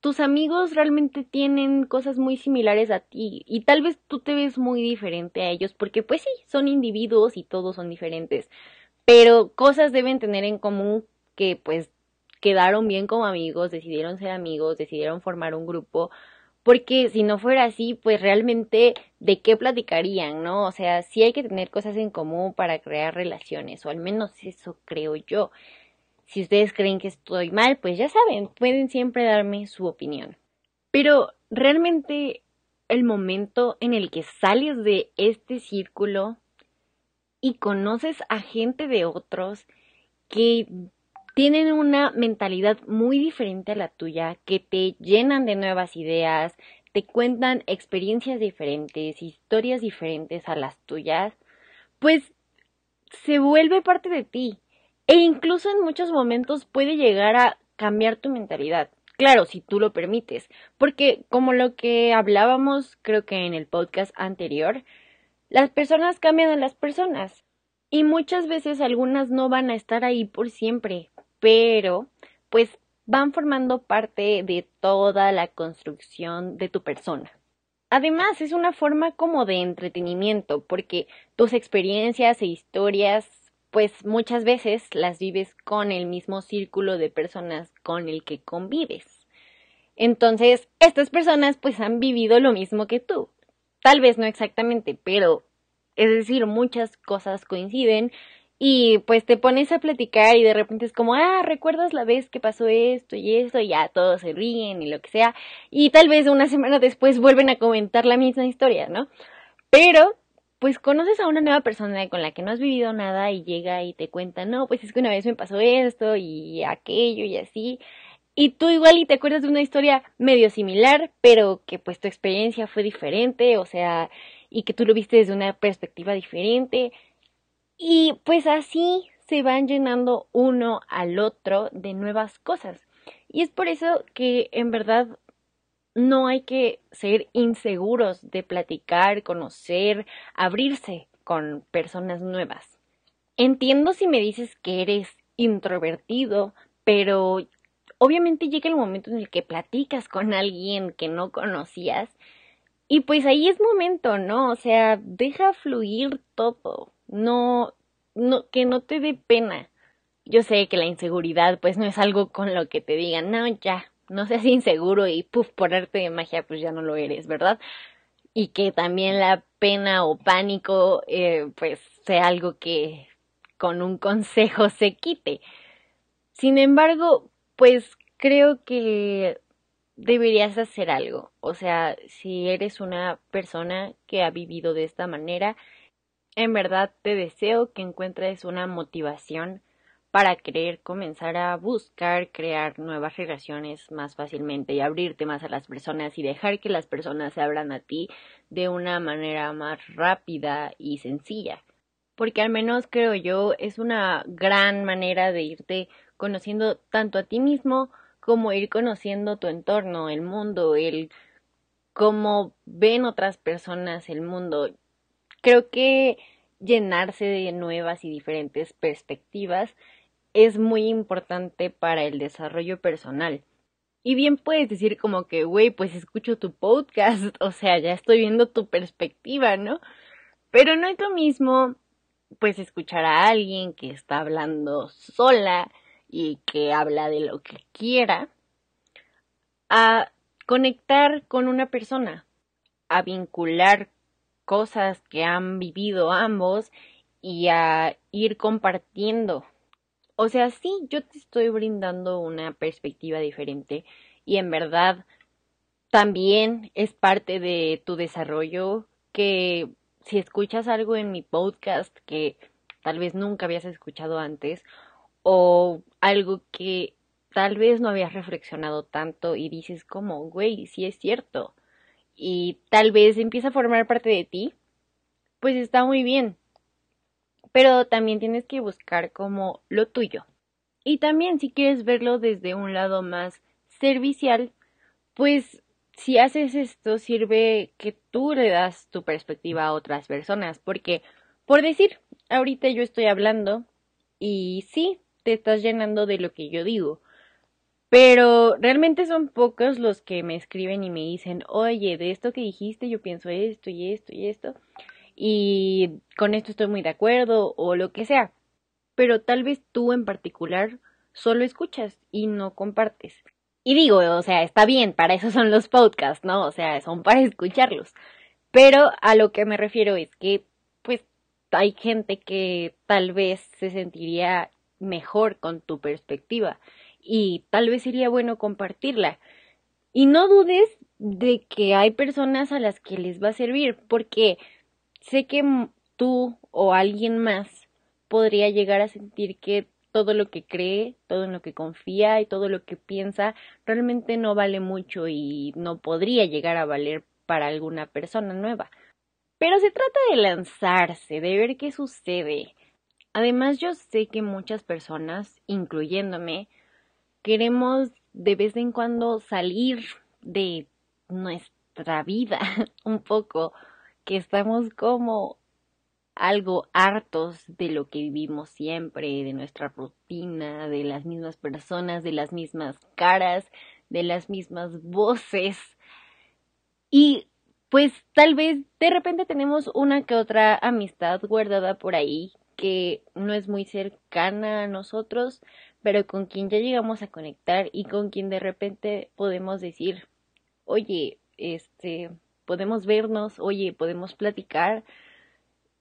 Tus 0.00 0.18
amigos 0.18 0.74
realmente 0.74 1.24
tienen 1.24 1.84
cosas 1.84 2.18
muy 2.18 2.38
similares 2.38 2.90
a 2.90 3.00
ti 3.00 3.42
y 3.46 3.64
tal 3.64 3.82
vez 3.82 3.98
tú 4.08 4.20
te 4.20 4.34
ves 4.34 4.56
muy 4.56 4.80
diferente 4.80 5.42
a 5.42 5.50
ellos 5.50 5.74
porque 5.74 6.02
pues 6.02 6.22
sí, 6.22 6.30
son 6.46 6.66
individuos 6.66 7.36
y 7.36 7.42
todos 7.42 7.76
son 7.76 7.90
diferentes, 7.90 8.48
pero 9.04 9.52
cosas 9.54 9.92
deben 9.92 10.20
tener 10.20 10.44
en 10.44 10.58
común 10.58 11.04
que 11.34 11.60
pues 11.62 11.90
quedaron 12.40 12.88
bien 12.88 13.06
como 13.06 13.26
amigos, 13.26 13.70
decidieron 13.70 14.16
ser 14.18 14.30
amigos, 14.30 14.78
decidieron 14.78 15.20
formar 15.20 15.54
un 15.54 15.66
grupo, 15.66 16.10
porque 16.62 17.10
si 17.10 17.24
no 17.24 17.38
fuera 17.38 17.64
así, 17.64 17.92
pues 17.92 18.22
realmente 18.22 18.94
de 19.20 19.42
qué 19.42 19.58
platicarían, 19.58 20.42
¿no? 20.42 20.66
O 20.66 20.72
sea, 20.72 21.02
sí 21.02 21.22
hay 21.22 21.34
que 21.34 21.42
tener 21.42 21.70
cosas 21.70 21.96
en 21.96 22.08
común 22.08 22.54
para 22.54 22.78
crear 22.78 23.14
relaciones, 23.14 23.84
o 23.84 23.90
al 23.90 23.98
menos 23.98 24.32
eso 24.42 24.78
creo 24.86 25.14
yo. 25.14 25.50
Si 26.34 26.42
ustedes 26.42 26.72
creen 26.72 26.98
que 26.98 27.06
estoy 27.06 27.52
mal, 27.52 27.78
pues 27.78 27.96
ya 27.96 28.08
saben, 28.08 28.48
pueden 28.48 28.88
siempre 28.88 29.22
darme 29.22 29.68
su 29.68 29.86
opinión. 29.86 30.36
Pero 30.90 31.28
realmente 31.48 32.42
el 32.88 33.04
momento 33.04 33.76
en 33.78 33.94
el 33.94 34.10
que 34.10 34.24
sales 34.24 34.82
de 34.82 35.12
este 35.16 35.60
círculo 35.60 36.38
y 37.40 37.54
conoces 37.54 38.16
a 38.28 38.40
gente 38.40 38.88
de 38.88 39.04
otros 39.04 39.68
que 40.26 40.66
tienen 41.36 41.72
una 41.72 42.10
mentalidad 42.10 42.80
muy 42.88 43.20
diferente 43.20 43.70
a 43.70 43.76
la 43.76 43.90
tuya, 43.90 44.36
que 44.44 44.58
te 44.58 44.96
llenan 44.98 45.46
de 45.46 45.54
nuevas 45.54 45.94
ideas, 45.94 46.56
te 46.90 47.04
cuentan 47.06 47.62
experiencias 47.68 48.40
diferentes, 48.40 49.22
historias 49.22 49.80
diferentes 49.80 50.48
a 50.48 50.56
las 50.56 50.76
tuyas, 50.78 51.32
pues 52.00 52.32
se 53.24 53.38
vuelve 53.38 53.82
parte 53.82 54.08
de 54.08 54.24
ti. 54.24 54.58
E 55.06 55.14
incluso 55.14 55.70
en 55.70 55.80
muchos 55.80 56.10
momentos 56.12 56.64
puede 56.66 56.96
llegar 56.96 57.36
a 57.36 57.58
cambiar 57.76 58.16
tu 58.16 58.30
mentalidad. 58.30 58.90
Claro, 59.16 59.44
si 59.44 59.60
tú 59.60 59.80
lo 59.80 59.92
permites. 59.92 60.48
Porque 60.78 61.24
como 61.28 61.52
lo 61.52 61.76
que 61.76 62.12
hablábamos 62.12 62.98
creo 63.02 63.24
que 63.24 63.46
en 63.46 63.54
el 63.54 63.66
podcast 63.66 64.12
anterior, 64.16 64.84
las 65.48 65.70
personas 65.70 66.20
cambian 66.20 66.50
a 66.50 66.56
las 66.56 66.74
personas. 66.74 67.44
Y 67.90 68.04
muchas 68.04 68.48
veces 68.48 68.80
algunas 68.80 69.30
no 69.30 69.48
van 69.48 69.70
a 69.70 69.74
estar 69.74 70.04
ahí 70.04 70.24
por 70.24 70.50
siempre 70.50 71.10
pero 71.44 72.08
pues 72.48 72.78
van 73.04 73.34
formando 73.34 73.82
parte 73.82 74.42
de 74.44 74.66
toda 74.80 75.30
la 75.30 75.48
construcción 75.48 76.56
de 76.56 76.70
tu 76.70 76.82
persona. 76.82 77.30
Además, 77.90 78.40
es 78.40 78.52
una 78.52 78.72
forma 78.72 79.12
como 79.12 79.44
de 79.44 79.56
entretenimiento, 79.56 80.64
porque 80.64 81.06
tus 81.36 81.52
experiencias 81.52 82.40
e 82.40 82.46
historias, 82.46 83.43
pues 83.74 84.06
muchas 84.06 84.44
veces 84.44 84.86
las 84.92 85.18
vives 85.18 85.56
con 85.64 85.90
el 85.90 86.06
mismo 86.06 86.42
círculo 86.42 86.96
de 86.96 87.10
personas 87.10 87.74
con 87.82 88.08
el 88.08 88.22
que 88.22 88.40
convives. 88.40 89.26
Entonces, 89.96 90.68
estas 90.78 91.10
personas 91.10 91.56
pues 91.56 91.80
han 91.80 91.98
vivido 91.98 92.38
lo 92.38 92.52
mismo 92.52 92.86
que 92.86 93.00
tú. 93.00 93.30
Tal 93.82 94.00
vez 94.00 94.16
no 94.16 94.26
exactamente, 94.26 94.96
pero 95.02 95.42
es 95.96 96.08
decir, 96.08 96.46
muchas 96.46 96.96
cosas 96.98 97.44
coinciden 97.44 98.12
y 98.60 98.98
pues 98.98 99.24
te 99.26 99.36
pones 99.36 99.72
a 99.72 99.80
platicar 99.80 100.36
y 100.36 100.44
de 100.44 100.54
repente 100.54 100.86
es 100.86 100.92
como, 100.92 101.14
ah, 101.14 101.42
¿recuerdas 101.42 101.92
la 101.92 102.04
vez 102.04 102.30
que 102.30 102.38
pasó 102.38 102.68
esto 102.68 103.16
y 103.16 103.34
esto? 103.34 103.58
Y 103.58 103.66
ya 103.68 103.88
todos 103.88 104.20
se 104.20 104.34
ríen 104.34 104.82
y 104.82 104.88
lo 104.88 105.00
que 105.00 105.10
sea. 105.10 105.34
Y 105.70 105.90
tal 105.90 106.08
vez 106.08 106.28
una 106.28 106.46
semana 106.46 106.78
después 106.78 107.18
vuelven 107.18 107.50
a 107.50 107.58
comentar 107.58 108.04
la 108.04 108.18
misma 108.18 108.46
historia, 108.46 108.88
¿no? 108.88 109.08
Pero, 109.70 110.14
pues 110.64 110.78
conoces 110.78 111.20
a 111.20 111.28
una 111.28 111.42
nueva 111.42 111.60
persona 111.60 112.08
con 112.08 112.22
la 112.22 112.32
que 112.32 112.40
no 112.40 112.50
has 112.50 112.58
vivido 112.58 112.94
nada 112.94 113.30
y 113.30 113.44
llega 113.44 113.82
y 113.82 113.92
te 113.92 114.08
cuenta, 114.08 114.46
no, 114.46 114.66
pues 114.66 114.82
es 114.82 114.94
que 114.94 115.00
una 115.00 115.10
vez 115.10 115.26
me 115.26 115.34
pasó 115.34 115.60
esto 115.60 116.16
y 116.16 116.64
aquello 116.64 117.26
y 117.26 117.36
así. 117.36 117.78
Y 118.34 118.48
tú 118.52 118.70
igual 118.70 118.96
y 118.96 119.04
te 119.04 119.12
acuerdas 119.12 119.42
de 119.42 119.48
una 119.48 119.60
historia 119.60 120.02
medio 120.16 120.48
similar, 120.48 121.12
pero 121.20 121.60
que 121.66 121.78
pues 121.78 122.00
tu 122.00 122.08
experiencia 122.08 122.66
fue 122.66 122.82
diferente, 122.82 123.58
o 123.58 123.66
sea, 123.66 124.08
y 124.48 124.62
que 124.62 124.72
tú 124.72 124.86
lo 124.86 124.94
viste 124.94 125.18
desde 125.18 125.34
una 125.34 125.52
perspectiva 125.52 126.14
diferente. 126.14 126.92
Y 127.76 128.14
pues 128.24 128.46
así 128.46 129.10
se 129.28 129.42
van 129.42 129.68
llenando 129.68 130.28
uno 130.32 130.80
al 130.88 131.18
otro 131.18 131.68
de 131.72 131.92
nuevas 131.92 132.38
cosas. 132.38 132.88
Y 133.28 133.42
es 133.42 133.50
por 133.50 133.68
eso 133.68 134.02
que 134.14 134.48
en 134.50 134.70
verdad 134.70 135.08
no 135.94 136.26
hay 136.26 136.42
que 136.42 136.80
ser 136.92 137.28
inseguros 137.32 138.30
de 138.30 138.42
platicar, 138.42 139.22
conocer, 139.22 140.06
abrirse 140.34 141.08
con 141.24 141.64
personas 141.70 142.20
nuevas. 142.20 142.78
Entiendo 143.36 143.92
si 143.92 144.06
me 144.06 144.20
dices 144.20 144.56
que 144.56 144.82
eres 144.82 145.08
introvertido, 145.36 146.54
pero 146.84 147.38
obviamente 147.98 148.48
llega 148.48 148.68
el 148.68 148.76
momento 148.76 149.10
en 149.10 149.18
el 149.18 149.30
que 149.30 149.42
platicas 149.42 150.08
con 150.08 150.34
alguien 150.34 150.92
que 150.92 151.08
no 151.08 151.30
conocías 151.32 152.10
y 152.88 153.00
pues 153.00 153.24
ahí 153.26 153.48
es 153.48 153.60
momento, 153.60 154.18
¿no? 154.18 154.50
O 154.50 154.56
sea, 154.56 154.98
deja 155.02 155.52
fluir 155.54 156.20
todo 156.34 156.94
no, 157.06 157.74
no, 158.14 158.48
que 158.50 158.64
no 158.64 158.80
te 158.80 159.00
dé 159.00 159.14
pena. 159.14 159.70
Yo 160.24 160.42
sé 160.42 160.68
que 160.68 160.76
la 160.76 160.86
inseguridad 160.86 161.60
pues 161.60 161.76
no 161.78 161.84
es 161.84 161.98
algo 161.98 162.30
con 162.30 162.54
lo 162.54 162.68
que 162.68 162.80
te 162.80 162.96
digan, 162.96 163.30
no, 163.30 163.46
ya, 163.46 163.92
no 164.08 164.26
seas 164.26 164.44
inseguro 164.44 165.06
y 165.06 165.22
puf, 165.24 165.48
por 165.50 165.74
arte 165.74 165.98
de 165.98 166.10
magia 166.10 166.46
pues 166.46 166.60
ya 166.60 166.72
no 166.72 166.82
lo 166.82 166.96
eres, 166.96 167.26
¿verdad? 167.26 167.58
Y 168.34 168.48
que 168.48 168.72
también 168.72 169.20
la 169.20 169.44
pena 169.58 170.04
o 170.06 170.18
pánico 170.18 171.02
eh, 171.06 171.50
pues 171.56 171.80
sea 172.06 172.26
algo 172.26 172.58
que 172.58 173.08
con 173.58 173.82
un 173.82 173.98
consejo 173.98 174.68
se 174.70 174.94
quite. 174.96 175.40
Sin 176.32 176.58
embargo, 176.58 177.30
pues 177.56 177.96
creo 178.18 178.64
que 178.64 179.40
deberías 179.96 180.58
hacer 180.58 180.90
algo. 180.90 181.32
O 181.40 181.54
sea, 181.54 181.96
si 182.08 182.48
eres 182.48 182.80
una 182.80 183.20
persona 183.30 183.94
que 184.06 184.22
ha 184.22 184.30
vivido 184.30 184.74
de 184.74 184.84
esta 184.84 185.06
manera, 185.06 185.56
en 186.36 186.52
verdad 186.52 186.94
te 187.02 187.14
deseo 187.14 187.72
que 187.72 187.82
encuentres 187.82 188.44
una 188.44 188.66
motivación 188.66 189.62
para 190.14 190.36
querer 190.36 190.78
comenzar 190.78 191.36
a 191.36 191.56
buscar 191.56 192.30
crear 192.30 192.78
nuevas 192.78 193.16
relaciones 193.16 193.90
más 193.90 194.14
fácilmente 194.14 194.72
y 194.72 194.78
abrirte 194.78 195.26
más 195.26 195.42
a 195.42 195.48
las 195.48 195.66
personas 195.66 196.16
y 196.16 196.22
dejar 196.22 196.60
que 196.60 196.68
las 196.68 196.86
personas 196.86 197.34
se 197.34 197.40
abran 197.40 197.72
a 197.72 197.80
ti 197.80 198.08
de 198.48 198.68
una 198.68 199.00
manera 199.00 199.52
más 199.52 199.80
rápida 199.88 200.70
y 200.78 200.98
sencilla. 200.98 201.64
Porque 202.14 202.42
al 202.42 202.50
menos 202.50 202.86
creo 202.88 203.16
yo 203.16 203.54
es 203.58 203.80
una 203.80 204.22
gran 204.28 204.84
manera 204.84 205.32
de 205.32 205.42
irte 205.42 205.88
conociendo 206.16 206.76
tanto 206.76 207.18
a 207.18 207.24
ti 207.24 207.40
mismo 207.40 207.90
como 208.20 208.52
ir 208.52 208.68
conociendo 208.68 209.38
tu 209.38 209.48
entorno, 209.48 210.10
el 210.10 210.22
mundo, 210.22 210.76
el 210.76 211.10
cómo 211.92 212.54
ven 212.66 213.04
otras 213.04 213.36
personas 213.36 214.08
el 214.08 214.22
mundo 214.22 214.70
creo 215.42 215.70
que 215.70 216.18
llenarse 216.60 217.24
de 217.24 217.52
nuevas 217.52 218.04
y 218.04 218.10
diferentes 218.10 218.72
perspectivas 218.72 219.74
es 220.34 220.58
muy 220.58 220.88
importante 220.88 221.70
para 221.70 222.04
el 222.04 222.18
desarrollo 222.18 222.80
personal. 222.80 223.42
Y 224.02 224.16
bien 224.16 224.36
puedes 224.36 224.68
decir 224.68 224.98
como 224.98 225.26
que, 225.28 225.44
güey, 225.44 225.70
pues 225.70 225.94
escucho 225.94 226.36
tu 226.36 226.52
podcast, 226.52 227.36
o 227.40 227.52
sea, 227.52 227.78
ya 227.78 227.92
estoy 227.92 228.18
viendo 228.18 228.48
tu 228.48 228.68
perspectiva, 228.68 229.56
¿no? 229.56 229.80
Pero 230.50 230.76
no 230.76 230.88
es 230.88 231.00
lo 231.00 231.10
mismo, 231.10 231.76
pues, 232.38 232.58
escuchar 232.58 233.04
a 233.04 233.28
alguien 233.28 233.72
que 233.72 233.90
está 233.90 234.18
hablando 234.20 234.88
sola 234.88 235.70
y 236.08 236.38
que 236.44 236.72
habla 236.72 237.08
de 237.08 237.20
lo 237.20 237.42
que 237.42 237.64
quiera, 237.72 238.28
a 239.70 240.12
conectar 240.46 241.26
con 241.26 241.48
una 241.48 241.70
persona, 241.70 242.26
a 242.88 243.02
vincular 243.02 243.88
cosas 244.44 245.00
que 245.08 245.24
han 245.24 245.58
vivido 245.58 246.12
ambos 246.12 246.70
y 247.22 247.48
a 247.48 247.96
ir 248.12 248.36
compartiendo. 248.36 249.44
O 250.16 250.28
sea, 250.28 250.50
sí, 250.50 250.70
yo 250.90 251.04
te 251.04 251.18
estoy 251.18 251.48
brindando 251.48 252.20
una 252.20 252.52
perspectiva 252.52 253.18
diferente 253.18 253.84
y 254.24 254.36
en 254.36 254.50
verdad 254.50 255.04
también 255.90 256.70
es 256.74 256.92
parte 256.92 257.40
de 257.40 257.82
tu 257.84 257.96
desarrollo 257.96 258.86
que 259.12 259.70
si 260.04 260.18
escuchas 260.18 260.68
algo 260.68 260.96
en 260.96 261.12
mi 261.12 261.22
podcast 261.22 261.96
que 262.06 262.36
tal 262.82 262.98
vez 262.98 263.14
nunca 263.14 263.46
habías 263.46 263.64
escuchado 263.64 264.18
antes 264.18 264.62
o 265.22 265.82
algo 266.00 266.42
que 266.52 266.94
tal 267.32 267.56
vez 267.58 267.80
no 267.80 267.88
habías 267.88 268.12
reflexionado 268.12 268.84
tanto 268.84 269.36
y 269.36 269.48
dices 269.48 269.84
como, 269.84 270.30
güey, 270.30 270.66
sí 270.66 270.84
es 270.84 270.98
cierto 270.98 271.54
y 272.16 272.60
tal 272.70 272.92
vez 272.92 273.18
empieza 273.18 273.48
a 273.48 273.52
formar 273.52 273.86
parte 273.86 274.10
de 274.10 274.24
ti, 274.24 274.54
pues 275.40 275.56
está 275.56 275.84
muy 275.84 276.04
bien. 276.04 276.38
Pero 277.54 277.84
también 277.86 278.18
tienes 278.18 278.46
que 278.46 278.58
buscar 278.58 279.12
como 279.12 279.62
lo 279.68 279.86
tuyo. 279.86 280.26
Y 280.82 280.98
también 280.98 281.38
si 281.38 281.52
quieres 281.52 281.84
verlo 281.84 282.18
desde 282.18 282.56
un 282.56 282.74
lado 282.74 283.00
más 283.00 283.40
servicial, 283.68 284.52
pues 285.14 285.62
si 285.96 286.18
haces 286.18 286.56
esto, 286.56 286.98
sirve 286.98 287.72
que 287.76 287.96
tú 288.10 288.34
le 288.34 288.48
das 288.48 288.88
tu 288.90 289.04
perspectiva 289.04 289.66
a 289.66 289.72
otras 289.72 290.08
personas, 290.08 290.58
porque, 290.58 291.02
por 291.46 291.62
decir, 291.62 292.00
ahorita 292.28 292.68
yo 292.70 292.82
estoy 292.82 293.04
hablando 293.04 293.62
y 294.18 294.66
sí, 294.72 294.98
te 295.22 295.32
estás 295.32 295.62
llenando 295.62 296.06
de 296.06 296.18
lo 296.18 296.34
que 296.34 296.50
yo 296.50 296.64
digo, 296.64 297.02
pero 297.88 298.56
realmente 298.56 299.06
son 299.06 299.28
pocos 299.28 299.78
los 299.78 300.02
que 300.02 300.24
me 300.24 300.34
escriben 300.34 300.82
y 300.82 300.90
me 300.90 301.02
dicen, 301.02 301.44
oye, 301.46 301.98
de 301.98 302.10
esto 302.10 302.32
que 302.32 302.40
dijiste 302.40 302.88
yo 302.88 303.00
pienso 303.00 303.28
esto 303.30 303.70
y 303.70 303.92
esto 303.92 304.12
y 304.12 304.26
esto, 304.26 304.56
y 305.14 306.00
con 306.16 306.34
esto 306.34 306.50
estoy 306.50 306.66
muy 306.66 306.82
de 306.82 306.90
acuerdo 306.90 307.54
o 307.56 307.76
lo 307.76 307.92
que 307.92 308.04
sea. 308.04 308.32
Pero 308.94 309.22
tal 309.22 309.44
vez 309.44 309.62
tú 309.72 309.92
en 309.92 310.04
particular 310.04 310.78
solo 311.12 311.44
escuchas 311.44 311.98
y 312.10 312.26
no 312.26 312.54
compartes. 312.54 313.14
Y 313.64 313.74
digo, 313.74 313.98
o 313.98 314.22
sea, 314.22 314.42
está 314.42 314.66
bien, 314.66 314.92
para 314.92 315.14
eso 315.14 315.30
son 315.30 315.50
los 315.50 315.68
podcasts, 315.68 316.24
¿no? 316.24 316.46
O 316.46 316.52
sea, 316.52 316.80
son 316.80 317.02
para 317.02 317.22
escucharlos. 317.22 317.94
Pero 318.50 318.90
a 319.00 319.14
lo 319.14 319.32
que 319.32 319.46
me 319.46 319.56
refiero 319.56 319.96
es 319.96 320.14
que, 320.16 320.44
pues, 320.82 321.04
hay 321.50 321.72
gente 321.72 322.18
que 322.18 322.76
tal 322.86 323.12
vez 323.12 323.40
se 323.58 323.70
sentiría 323.70 324.50
mejor 324.78 325.38
con 325.38 325.60
tu 325.60 325.80
perspectiva 325.80 326.60
y 327.00 327.44
tal 327.50 327.70
vez 327.70 327.82
sería 327.82 328.08
bueno 328.08 328.38
compartirla. 328.38 329.18
Y 329.92 330.06
no 330.06 330.28
dudes 330.28 330.78
de 330.98 331.46
que 331.48 331.74
hay 331.74 331.92
personas 331.92 332.52
a 332.52 332.58
las 332.58 332.80
que 332.80 332.98
les 332.98 333.22
va 333.22 333.28
a 333.28 333.32
servir, 333.32 333.76
porque 333.88 334.38
sé 335.08 335.26
que 335.26 335.42
tú 335.96 336.38
o 336.50 336.74
alguien 336.74 337.18
más 337.18 337.68
podría 338.08 338.48
llegar 338.50 338.80
a 338.80 338.88
sentir 338.88 339.38
que 339.38 339.68
todo 339.92 340.12
lo 340.12 340.28
que 340.28 340.44
cree, 340.44 340.96
todo 341.06 341.24
en 341.24 341.32
lo 341.32 341.40
que 341.40 341.54
confía 341.54 342.20
y 342.20 342.26
todo 342.26 342.48
lo 342.48 342.64
que 342.64 342.76
piensa 342.76 343.34
realmente 343.64 344.16
no 344.16 344.34
vale 344.34 344.58
mucho 344.58 345.06
y 345.06 345.52
no 345.56 345.78
podría 345.78 346.24
llegar 346.24 346.56
a 346.56 346.64
valer 346.64 347.04
para 347.26 347.46
alguna 347.46 347.86
persona 347.86 348.34
nueva. 348.34 348.70
Pero 349.38 349.58
se 349.58 349.70
trata 349.70 350.00
de 350.10 350.16
lanzarse, 350.16 351.20
de 351.20 351.36
ver 351.36 351.56
qué 351.56 351.70
sucede. 351.70 352.54
Además 353.12 353.58
yo 353.58 353.74
sé 353.74 354.06
que 354.06 354.22
muchas 354.22 354.64
personas, 354.64 355.40
incluyéndome, 355.46 356.48
queremos 357.22 357.90
de 358.12 358.34
vez 358.34 358.56
en 358.56 358.72
cuando 358.72 359.20
salir 359.20 359.84
de 360.22 360.66
nuestra 361.08 362.02
vida 362.02 362.40
un 362.84 363.00
poco, 363.00 363.52
que 364.04 364.16
estamos 364.16 364.70
como 364.74 365.38
algo 366.14 366.68
hartos 366.72 367.42
de 367.48 367.70
lo 367.70 367.88
que 367.88 367.98
vivimos 368.00 368.50
siempre, 368.50 369.24
de 369.24 369.32
nuestra 369.32 369.68
rutina, 369.68 370.68
de 370.68 370.84
las 370.84 371.04
mismas 371.04 371.36
personas, 371.36 372.04
de 372.04 372.12
las 372.12 372.32
mismas 372.32 372.78
caras, 372.94 373.50
de 373.88 374.02
las 374.02 374.30
mismas 374.30 374.82
voces. 374.82 375.58
Y 376.90 377.28
pues 377.68 377.92
tal 378.12 378.34
vez 378.34 378.58
de 378.78 378.90
repente 378.90 379.26
tenemos 379.26 379.70
una 379.74 380.04
que 380.04 380.14
otra 380.14 380.56
amistad 380.56 381.20
guardada 381.22 381.76
por 381.78 381.96
ahí 381.96 382.32
que 382.56 383.02
no 383.14 383.32
es 383.32 383.48
muy 383.48 383.64
cercana 383.64 384.62
a 384.62 384.68
nosotros, 384.68 385.40
pero 385.82 386.06
con 386.06 386.26
quien 386.26 386.48
ya 386.50 386.58
llegamos 386.58 387.02
a 387.02 387.08
conectar 387.08 387.68
y 387.72 387.84
con 387.84 388.10
quien 388.10 388.30
de 388.30 388.38
repente 388.38 389.10
podemos 389.16 389.60
decir, 389.60 390.08
oye, 390.64 391.18
este, 391.36 392.10
podemos 392.44 392.86
vernos, 392.86 393.38
oye, 393.38 393.72
podemos 393.72 394.14
platicar, 394.14 394.84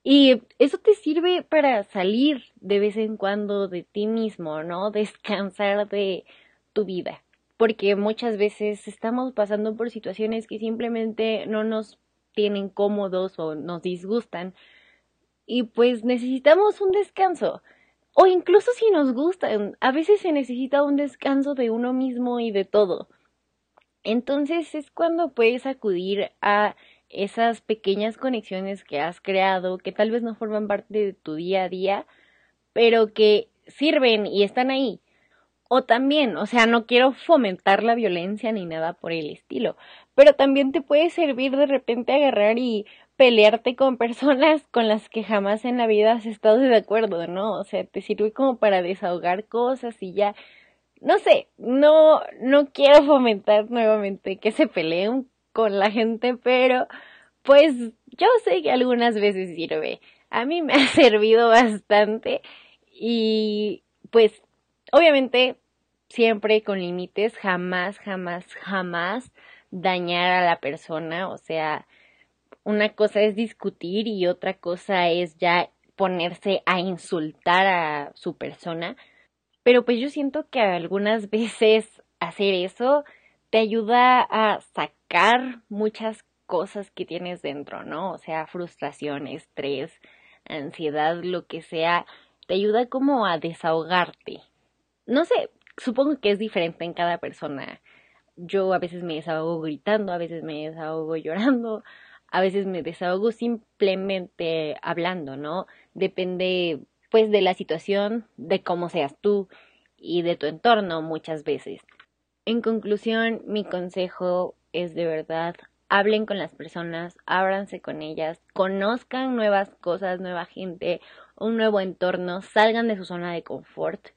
y 0.04 0.42
eso 0.60 0.78
te 0.80 0.96
sirve 0.96 1.44
para 1.44 1.84
salir 1.84 2.44
de 2.56 2.80
vez 2.80 2.98
en 2.98 3.16
cuando 3.16 3.70
de 3.70 3.84
ti 3.84 4.06
mismo, 4.06 4.62
¿no? 4.62 4.92
Descansar 4.92 5.88
de 5.88 6.26
tu 6.74 6.84
vida. 6.84 7.24
Porque 7.56 7.96
muchas 7.96 8.38
veces 8.38 8.88
estamos 8.88 9.32
pasando 9.32 9.78
por 9.78 9.90
situaciones 9.90 10.46
que 10.48 10.60
simplemente 10.60 11.46
no 11.48 11.64
nos 11.64 12.00
tienen 12.34 12.68
cómodos 12.68 13.40
o 13.40 13.56
nos 13.56 13.82
disgustan. 13.82 14.54
Y 15.46 15.64
pues 15.64 16.04
necesitamos 16.04 16.82
un 16.82 16.92
descanso. 16.92 17.62
O 18.14 18.28
incluso 18.28 18.72
si 18.76 18.92
nos 18.92 19.14
gustan, 19.14 19.78
a 19.80 19.92
veces 19.94 20.20
se 20.20 20.34
necesita 20.34 20.84
un 20.84 20.98
descanso 20.98 21.56
de 21.56 21.70
uno 21.70 21.94
mismo 21.94 22.42
y 22.42 22.52
de 22.52 22.66
todo. 22.66 23.08
Entonces 24.04 24.76
es 24.76 24.92
cuando 24.92 25.34
puedes 25.34 25.66
acudir 25.66 26.32
a 26.42 26.76
esas 27.10 27.62
pequeñas 27.62 28.18
conexiones 28.18 28.84
que 28.84 29.00
has 29.00 29.22
creado, 29.22 29.78
que 29.78 29.92
tal 29.92 30.12
vez 30.12 30.24
no 30.24 30.36
forman 30.36 30.68
parte 30.68 30.86
de 30.98 31.14
tu 31.14 31.36
día 31.36 31.64
a 31.64 31.70
día, 31.70 32.06
pero 32.74 33.14
que 33.14 33.50
sirven 33.68 34.26
y 34.28 34.44
están 34.44 34.72
ahí. 34.72 35.00
O 35.70 35.84
también, 35.84 36.38
o 36.38 36.46
sea, 36.46 36.68
no 36.68 36.86
quiero 36.86 37.14
fomentar 37.14 37.84
la 37.84 37.96
violencia 37.96 38.52
ni 38.52 38.66
nada 38.66 38.94
por 38.94 39.12
el 39.12 39.30
estilo, 39.32 39.78
pero 40.16 40.34
también 40.34 40.72
te 40.72 40.82
puede 40.82 41.10
servir 41.10 41.56
de 41.58 41.66
repente 41.66 42.14
agarrar 42.14 42.60
y 42.60 42.86
pelearte 43.16 43.76
con 43.76 43.98
personas 43.98 44.64
con 44.72 44.88
las 44.88 45.10
que 45.10 45.24
jamás 45.24 45.66
en 45.66 45.78
la 45.78 45.88
vida 45.88 46.14
has 46.14 46.26
estado 46.26 46.58
de 46.60 46.76
acuerdo, 46.76 47.28
¿no? 47.28 47.54
O 47.60 47.64
sea, 47.64 47.84
te 47.86 48.02
sirve 48.02 48.34
como 48.34 48.58
para 48.58 48.82
desahogar 48.82 49.46
cosas 49.46 49.96
y 50.02 50.14
ya. 50.14 50.36
No 51.04 51.20
sé, 51.20 51.50
no, 51.58 52.22
no 52.42 52.68
quiero 52.72 53.04
fomentar 53.04 53.70
nuevamente 53.70 54.38
que 54.38 54.52
se 54.52 54.68
peleen 54.68 55.30
con 55.52 55.78
la 55.78 55.92
gente, 55.92 56.38
pero 56.38 56.88
pues 57.44 57.76
yo 58.08 58.28
sé 58.46 58.62
que 58.62 58.72
algunas 58.72 59.16
veces 59.16 59.54
sirve. 59.54 60.00
A 60.30 60.46
mí 60.46 60.62
me 60.62 60.74
ha 60.74 60.88
servido 60.88 61.50
bastante 61.50 62.42
y 62.90 63.84
pues 64.12 64.42
obviamente 64.94 65.58
siempre 66.08 66.64
con 66.64 66.80
límites, 66.80 67.38
jamás, 67.38 68.00
jamás, 68.00 68.46
jamás 68.62 69.34
dañar 69.72 70.32
a 70.32 70.46
la 70.46 70.60
persona, 70.62 71.28
o 71.30 71.38
sea, 71.38 71.86
una 72.64 72.90
cosa 72.96 73.22
es 73.22 73.36
discutir 73.36 74.08
y 74.08 74.28
otra 74.28 74.54
cosa 74.54 75.10
es 75.10 75.38
ya 75.38 75.70
ponerse 75.98 76.64
a 76.66 76.80
insultar 76.80 77.68
a 77.68 78.12
su 78.16 78.38
persona. 78.38 78.96
Pero 79.64 79.86
pues 79.86 80.00
yo 80.00 80.10
siento 80.10 80.48
que 80.50 80.62
algunas 80.62 81.30
veces 81.30 82.02
hacer 82.20 82.54
eso 82.54 83.04
te 83.50 83.60
ayuda 83.60 84.22
a 84.22 84.62
sacar 84.62 85.62
muchas 85.70 86.24
cosas 86.46 86.92
que 86.92 87.06
tienes 87.06 87.42
dentro, 87.42 87.84
¿no? 87.84 88.12
O 88.12 88.18
sea, 88.18 88.48
frustración, 88.48 89.28
estrés, 89.28 89.92
ansiedad, 90.46 91.22
lo 91.24 91.46
que 91.46 91.62
sea, 91.62 92.06
te 92.48 92.56
ayuda 92.56 92.88
como 92.88 93.26
a 93.26 93.38
desahogarte. 93.38 94.42
No 95.06 95.26
sé, 95.26 95.50
supongo 95.78 96.20
que 96.20 96.32
es 96.32 96.40
diferente 96.40 96.86
en 96.86 96.94
cada 96.94 97.18
persona. 97.20 97.82
Yo 98.36 98.74
a 98.74 98.80
veces 98.80 99.04
me 99.04 99.16
desahogo 99.16 99.62
gritando, 99.62 100.12
a 100.12 100.18
veces 100.18 100.44
me 100.44 100.70
desahogo 100.70 101.16
llorando, 101.16 101.84
a 102.28 102.42
veces 102.42 102.66
me 102.66 102.82
desahogo 102.82 103.32
simplemente 103.32 104.76
hablando, 104.82 105.38
¿no? 105.38 105.68
Depende 105.94 106.80
pues 107.14 107.30
de 107.30 107.42
la 107.42 107.54
situación, 107.54 108.26
de 108.38 108.64
cómo 108.64 108.90
seas 108.90 109.16
tú 109.22 109.48
y 109.98 110.24
de 110.24 110.36
tu 110.36 110.48
entorno 110.48 111.04
muchas 111.04 111.44
veces. 111.44 111.80
En 112.44 112.64
conclusión, 112.64 113.44
mi 113.46 113.64
consejo 113.64 114.56
es 114.72 114.96
de 114.96 115.06
verdad, 115.06 115.54
hablen 115.90 116.26
con 116.26 116.40
las 116.40 116.56
personas, 116.56 117.16
ábranse 117.28 117.82
con 117.82 118.02
ellas, 118.02 118.42
conozcan 118.54 119.36
nuevas 119.36 119.70
cosas, 119.80 120.22
nueva 120.22 120.46
gente, 120.46 121.02
un 121.36 121.56
nuevo 121.56 121.80
entorno, 121.82 122.42
salgan 122.42 122.88
de 122.88 122.98
su 122.98 123.06
zona 123.06 123.32
de 123.32 123.44
confort, 123.44 124.08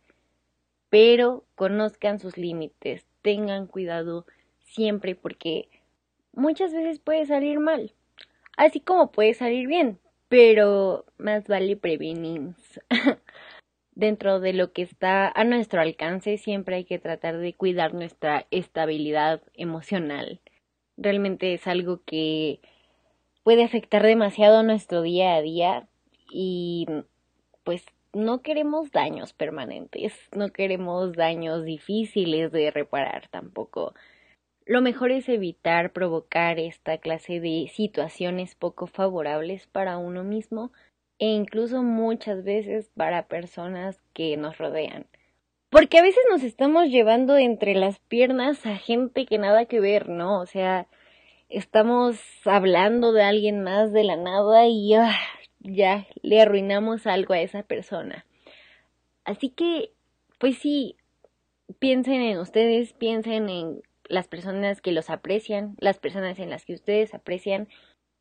pero 0.88 1.44
conozcan 1.54 2.18
sus 2.18 2.38
límites, 2.38 3.04
tengan 3.20 3.66
cuidado 3.66 4.24
siempre 4.60 5.14
porque 5.14 5.68
muchas 6.32 6.72
veces 6.72 6.98
puede 6.98 7.26
salir 7.26 7.60
mal, 7.60 7.92
así 8.56 8.80
como 8.80 9.12
puede 9.12 9.34
salir 9.34 9.66
bien, 9.66 9.98
pero 10.28 11.04
más 11.18 11.46
vale 11.46 11.76
prevenir. 11.76 12.54
dentro 13.96 14.40
de 14.40 14.52
lo 14.52 14.72
que 14.72 14.82
está 14.82 15.28
a 15.28 15.42
nuestro 15.42 15.80
alcance, 15.80 16.38
siempre 16.38 16.76
hay 16.76 16.84
que 16.84 17.00
tratar 17.00 17.38
de 17.38 17.54
cuidar 17.54 17.94
nuestra 17.94 18.46
estabilidad 18.52 19.42
emocional. 19.54 20.40
Realmente 20.96 21.54
es 21.54 21.66
algo 21.66 22.02
que 22.04 22.60
puede 23.42 23.64
afectar 23.64 24.02
demasiado 24.02 24.62
nuestro 24.62 25.02
día 25.02 25.34
a 25.34 25.42
día 25.42 25.88
y 26.30 26.86
pues 27.64 27.84
no 28.12 28.42
queremos 28.42 28.92
daños 28.92 29.32
permanentes, 29.32 30.12
no 30.34 30.50
queremos 30.50 31.14
daños 31.14 31.64
difíciles 31.64 32.52
de 32.52 32.70
reparar 32.70 33.28
tampoco. 33.28 33.94
Lo 34.66 34.82
mejor 34.82 35.12
es 35.12 35.28
evitar 35.28 35.92
provocar 35.92 36.58
esta 36.58 36.98
clase 36.98 37.38
de 37.38 37.70
situaciones 37.72 38.56
poco 38.56 38.88
favorables 38.88 39.68
para 39.68 39.96
uno 39.96 40.24
mismo 40.24 40.72
e 41.20 41.26
incluso 41.26 41.84
muchas 41.84 42.42
veces 42.42 42.90
para 42.96 43.28
personas 43.28 43.96
que 44.12 44.36
nos 44.36 44.58
rodean. 44.58 45.06
Porque 45.70 45.98
a 45.98 46.02
veces 46.02 46.22
nos 46.30 46.42
estamos 46.42 46.88
llevando 46.88 47.36
entre 47.36 47.76
las 47.76 48.00
piernas 48.00 48.66
a 48.66 48.76
gente 48.76 49.24
que 49.24 49.38
nada 49.38 49.66
que 49.66 49.78
ver, 49.78 50.08
¿no? 50.08 50.40
O 50.40 50.46
sea, 50.46 50.88
estamos 51.48 52.18
hablando 52.44 53.12
de 53.12 53.22
alguien 53.22 53.62
más 53.62 53.92
de 53.92 54.02
la 54.02 54.16
nada 54.16 54.66
y 54.66 54.94
ah, 54.94 55.16
ya 55.60 56.08
le 56.22 56.40
arruinamos 56.40 57.06
algo 57.06 57.34
a 57.34 57.40
esa 57.40 57.62
persona. 57.62 58.26
Así 59.24 59.48
que, 59.48 59.92
pues 60.38 60.58
sí, 60.58 60.96
piensen 61.78 62.20
en 62.20 62.38
ustedes, 62.38 62.92
piensen 62.94 63.48
en 63.48 63.82
las 64.08 64.28
personas 64.28 64.80
que 64.80 64.92
los 64.92 65.10
aprecian, 65.10 65.76
las 65.78 65.98
personas 65.98 66.38
en 66.38 66.50
las 66.50 66.64
que 66.64 66.74
ustedes 66.74 67.14
aprecian, 67.14 67.68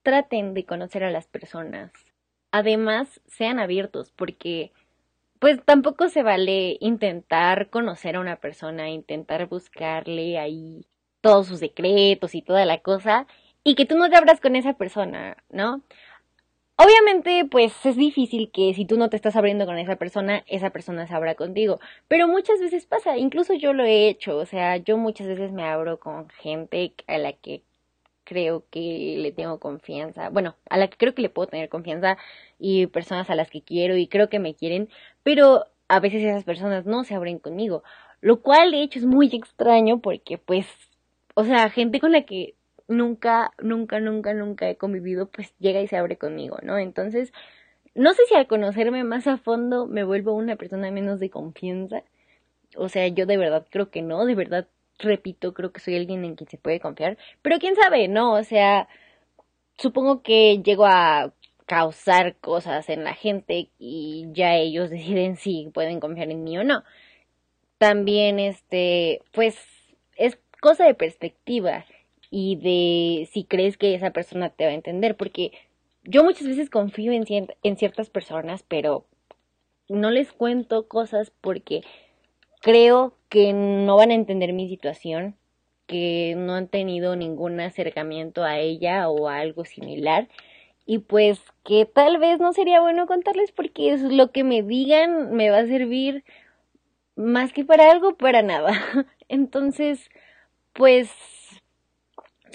traten 0.04 0.54
de 0.54 0.66
conocer 0.66 1.04
a 1.04 1.12
las 1.12 1.28
personas. 1.28 1.92
Además, 2.52 3.22
sean 3.28 3.60
abiertos 3.60 4.12
porque 4.16 4.72
pues 5.40 5.64
tampoco 5.64 6.10
se 6.10 6.24
vale 6.24 6.78
intentar 6.80 7.70
conocer 7.70 8.16
a 8.16 8.20
una 8.20 8.38
persona, 8.38 8.90
intentar 8.90 9.48
buscarle 9.48 10.40
ahí 10.40 10.88
todos 11.22 11.48
sus 11.48 11.60
secretos 11.60 12.36
y 12.36 12.42
toda 12.42 12.66
la 12.66 12.80
cosa 12.80 13.28
y 13.64 13.76
que 13.76 13.86
tú 13.86 13.98
no 13.98 14.10
te 14.10 14.16
abras 14.16 14.40
con 14.40 14.56
esa 14.56 14.74
persona, 14.74 15.38
¿no? 15.50 15.82
Obviamente, 16.78 17.46
pues 17.50 17.74
es 17.86 17.96
difícil 17.96 18.52
que 18.52 18.74
si 18.74 18.86
tú 18.86 18.98
no 18.98 19.10
te 19.10 19.16
estás 19.16 19.36
abriendo 19.38 19.66
con 19.66 19.78
esa 19.78 19.96
persona, 19.96 20.44
esa 20.48 20.72
persona 20.72 21.08
se 21.08 21.14
abra 21.14 21.36
contigo. 21.36 21.80
Pero 22.10 22.28
muchas 22.28 22.60
veces 22.60 22.86
pasa, 22.86 23.18
incluso 23.18 23.54
yo 23.54 23.72
lo 23.74 23.84
he 23.86 24.10
hecho, 24.10 24.38
o 24.38 24.46
sea, 24.46 24.76
yo 24.78 24.98
muchas 24.98 25.28
veces 25.28 25.52
me 25.54 25.64
abro 25.64 26.00
con 26.00 26.30
gente 26.30 26.94
a 27.08 27.18
la 27.18 27.32
que 27.34 27.64
creo 28.26 28.66
que 28.72 29.16
le 29.20 29.32
tengo 29.32 29.60
confianza, 29.60 30.30
bueno, 30.30 30.56
a 30.70 30.78
la 30.78 30.90
que 30.90 30.98
creo 30.98 31.16
que 31.16 31.22
le 31.22 31.30
puedo 31.30 31.48
tener 31.48 31.70
confianza 31.70 32.18
y 32.60 32.88
personas 32.88 33.30
a 33.30 33.36
las 33.36 33.50
que 33.50 33.62
quiero 33.62 33.96
y 33.98 34.08
creo 34.08 34.30
que 34.30 34.40
me 34.40 34.56
quieren, 34.56 34.90
pero 35.24 35.66
a 35.88 36.00
veces 36.00 36.24
esas 36.24 36.44
personas 36.44 36.86
no 36.86 37.04
se 37.06 37.16
abren 37.16 37.40
conmigo, 37.40 37.84
lo 38.22 38.42
cual 38.42 38.72
de 38.72 38.82
hecho 38.84 39.00
es 39.00 39.06
muy 39.06 39.28
extraño 39.34 40.00
porque 40.00 40.38
pues, 40.38 40.68
o 41.36 41.46
sea, 41.46 41.70
gente 41.70 42.00
con 42.00 42.12
la 42.12 42.24
que 42.24 42.56
nunca, 42.88 43.52
nunca, 43.60 44.00
nunca, 44.00 44.34
nunca 44.34 44.70
he 44.70 44.78
convivido, 44.78 45.28
pues 45.28 45.54
llega 45.60 45.82
y 45.82 45.88
se 45.88 45.98
abre 45.98 46.18
conmigo, 46.18 46.58
¿no? 46.64 46.78
Entonces, 46.78 47.34
no 47.96 48.14
sé 48.14 48.24
si 48.28 48.36
al 48.36 48.48
conocerme 48.48 49.04
más 49.04 49.28
a 49.28 49.38
fondo 49.38 49.88
me 49.88 50.04
vuelvo 50.04 50.34
una 50.34 50.56
persona 50.58 50.92
menos 50.92 51.20
de 51.20 51.30
confianza. 51.30 52.04
O 52.78 52.90
sea, 52.90 53.08
yo 53.08 53.26
de 53.26 53.38
verdad 53.38 53.66
creo 53.70 53.90
que 53.92 54.02
no, 54.02 54.26
de 54.26 54.36
verdad 54.36 54.68
repito, 55.00 55.54
creo 55.54 55.72
que 55.72 55.80
soy 55.82 55.96
alguien 55.96 56.26
en 56.26 56.36
quien 56.36 56.50
se 56.50 56.58
puede 56.58 56.80
confiar. 56.80 57.18
Pero 57.42 57.60
quién 57.60 57.76
sabe, 57.76 58.08
¿no? 58.08 58.34
O 58.34 58.44
sea, 58.44 58.88
supongo 59.78 60.22
que 60.24 60.62
llego 60.64 60.86
a 60.86 61.34
causar 61.66 62.38
cosas 62.38 62.90
en 62.90 63.04
la 63.04 63.14
gente 63.14 63.70
y 63.80 64.28
ya 64.34 64.56
ellos 64.56 64.90
deciden 64.92 65.38
si 65.38 65.70
pueden 65.74 66.00
confiar 66.00 66.30
en 66.32 66.44
mí 66.44 66.58
o 66.58 66.64
no. 66.64 66.84
También, 67.78 68.40
este, 68.40 69.22
pues, 69.34 69.58
es 70.18 70.38
cosa 70.62 70.86
de 70.86 70.96
perspectiva 70.96 71.86
y 72.38 72.58
de 72.58 73.30
si 73.32 73.46
crees 73.46 73.78
que 73.78 73.96
esa 73.96 74.12
persona 74.12 74.50
te 74.50 74.66
va 74.66 74.72
a 74.72 74.74
entender, 74.74 75.16
porque 75.16 75.54
yo 76.04 76.22
muchas 76.26 76.46
veces 76.46 76.70
confío 76.70 77.14
en, 77.14 77.24
en 77.64 77.78
ciertas 77.78 78.10
personas, 78.10 78.62
pero 78.68 79.06
no 79.88 80.12
les 80.12 80.34
cuento 80.34 80.90
cosas 80.90 81.32
porque 81.40 81.84
creo 82.62 83.14
que 83.30 83.54
no 83.54 83.96
van 83.96 84.12
a 84.12 84.16
entender 84.16 84.52
mi 84.52 84.68
situación, 84.68 85.38
que 85.88 86.36
no 86.36 86.56
han 86.56 86.68
tenido 86.68 87.16
ningún 87.16 87.62
acercamiento 87.62 88.44
a 88.44 88.60
ella 88.60 89.08
o 89.08 89.30
a 89.30 89.38
algo 89.38 89.64
similar 89.64 90.28
y 90.86 90.98
pues 91.00 91.40
que 91.64 91.86
tal 91.86 92.18
vez 92.18 92.42
no 92.42 92.52
sería 92.52 92.82
bueno 92.82 93.08
contarles 93.08 93.54
porque 93.54 93.94
es 93.94 94.02
lo 94.02 94.32
que 94.32 94.44
me 94.44 94.62
digan 94.62 95.34
me 95.34 95.52
va 95.52 95.60
a 95.60 95.68
servir 95.68 96.26
más 97.16 97.54
que 97.54 97.64
para 97.64 97.90
algo, 97.92 98.18
para 98.18 98.42
nada. 98.42 98.74
Entonces, 99.30 100.10
pues 100.74 101.10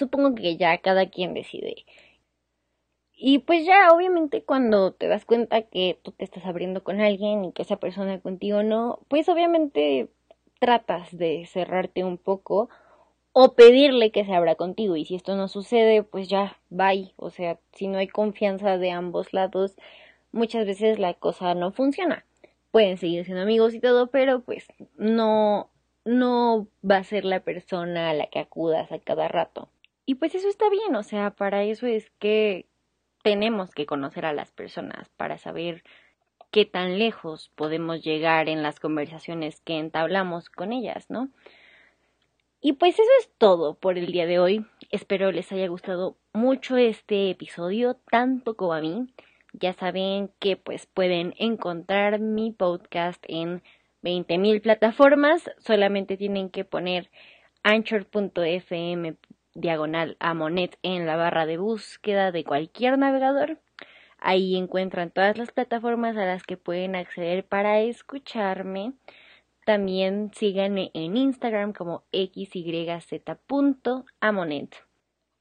supongo 0.00 0.34
que 0.34 0.56
ya 0.56 0.78
cada 0.78 1.08
quien 1.10 1.34
decide. 1.34 1.84
Y 3.22 3.40
pues 3.40 3.66
ya, 3.66 3.92
obviamente, 3.92 4.42
cuando 4.44 4.92
te 4.92 5.06
das 5.06 5.24
cuenta 5.26 5.62
que 5.62 5.98
tú 6.02 6.12
te 6.12 6.24
estás 6.24 6.46
abriendo 6.46 6.82
con 6.82 7.00
alguien 7.00 7.44
y 7.44 7.52
que 7.52 7.62
esa 7.62 7.76
persona 7.76 8.18
contigo 8.20 8.62
no, 8.62 9.00
pues 9.08 9.28
obviamente 9.28 10.08
tratas 10.58 11.16
de 11.16 11.46
cerrarte 11.46 12.02
un 12.04 12.18
poco 12.18 12.70
o 13.32 13.54
pedirle 13.54 14.10
que 14.10 14.24
se 14.24 14.34
abra 14.34 14.54
contigo. 14.56 14.96
Y 14.96 15.04
si 15.04 15.16
esto 15.16 15.36
no 15.36 15.48
sucede, 15.48 16.02
pues 16.02 16.28
ya, 16.28 16.58
bye. 16.70 17.12
O 17.16 17.30
sea, 17.30 17.58
si 17.74 17.88
no 17.88 17.98
hay 17.98 18.08
confianza 18.08 18.78
de 18.78 18.90
ambos 18.90 19.32
lados, 19.34 19.76
muchas 20.32 20.66
veces 20.66 20.98
la 20.98 21.14
cosa 21.14 21.54
no 21.54 21.72
funciona. 21.72 22.24
Pueden 22.70 22.96
seguir 22.98 23.24
siendo 23.24 23.42
amigos 23.42 23.74
y 23.74 23.80
todo, 23.80 24.08
pero 24.08 24.40
pues 24.42 24.66
no, 24.96 25.70
no 26.04 26.68
va 26.88 26.98
a 26.98 27.04
ser 27.04 27.24
la 27.24 27.40
persona 27.40 28.10
a 28.10 28.14
la 28.14 28.26
que 28.28 28.38
acudas 28.38 28.90
a 28.92 28.98
cada 28.98 29.28
rato. 29.28 29.68
Y 30.10 30.16
pues 30.16 30.34
eso 30.34 30.48
está 30.48 30.68
bien, 30.68 30.96
o 30.96 31.04
sea, 31.04 31.30
para 31.30 31.62
eso 31.62 31.86
es 31.86 32.10
que 32.18 32.66
tenemos 33.22 33.70
que 33.70 33.86
conocer 33.86 34.26
a 34.26 34.32
las 34.32 34.50
personas, 34.50 35.08
para 35.10 35.38
saber 35.38 35.84
qué 36.50 36.64
tan 36.64 36.98
lejos 36.98 37.52
podemos 37.54 38.02
llegar 38.02 38.48
en 38.48 38.64
las 38.64 38.80
conversaciones 38.80 39.60
que 39.60 39.78
entablamos 39.78 40.48
con 40.48 40.72
ellas, 40.72 41.08
¿no? 41.10 41.28
Y 42.60 42.72
pues 42.72 42.94
eso 42.94 43.08
es 43.20 43.30
todo 43.38 43.78
por 43.78 43.98
el 43.98 44.10
día 44.10 44.26
de 44.26 44.40
hoy. 44.40 44.66
Espero 44.90 45.30
les 45.30 45.52
haya 45.52 45.68
gustado 45.68 46.16
mucho 46.32 46.76
este 46.76 47.30
episodio, 47.30 47.94
tanto 48.10 48.56
como 48.56 48.72
a 48.72 48.80
mí. 48.80 49.14
Ya 49.52 49.74
saben 49.74 50.32
que 50.40 50.56
pues 50.56 50.86
pueden 50.86 51.34
encontrar 51.38 52.18
mi 52.18 52.50
podcast 52.50 53.22
en 53.28 53.62
20.000 54.02 54.60
plataformas. 54.60 55.48
Solamente 55.58 56.16
tienen 56.16 56.50
que 56.50 56.64
poner 56.64 57.12
anchor.fm 57.62 59.16
diagonal 59.60 60.16
a 60.20 60.34
Monet 60.34 60.78
en 60.82 61.06
la 61.06 61.16
barra 61.16 61.46
de 61.46 61.58
búsqueda 61.58 62.32
de 62.32 62.44
cualquier 62.44 62.98
navegador. 62.98 63.58
Ahí 64.18 64.56
encuentran 64.56 65.10
todas 65.10 65.38
las 65.38 65.50
plataformas 65.50 66.16
a 66.16 66.26
las 66.26 66.42
que 66.42 66.56
pueden 66.56 66.94
acceder 66.94 67.44
para 67.44 67.80
escucharme. 67.80 68.92
También 69.64 70.30
síganme 70.34 70.90
en 70.94 71.16
Instagram 71.16 71.72
como 71.72 72.02
xyz.amonet. 72.12 73.16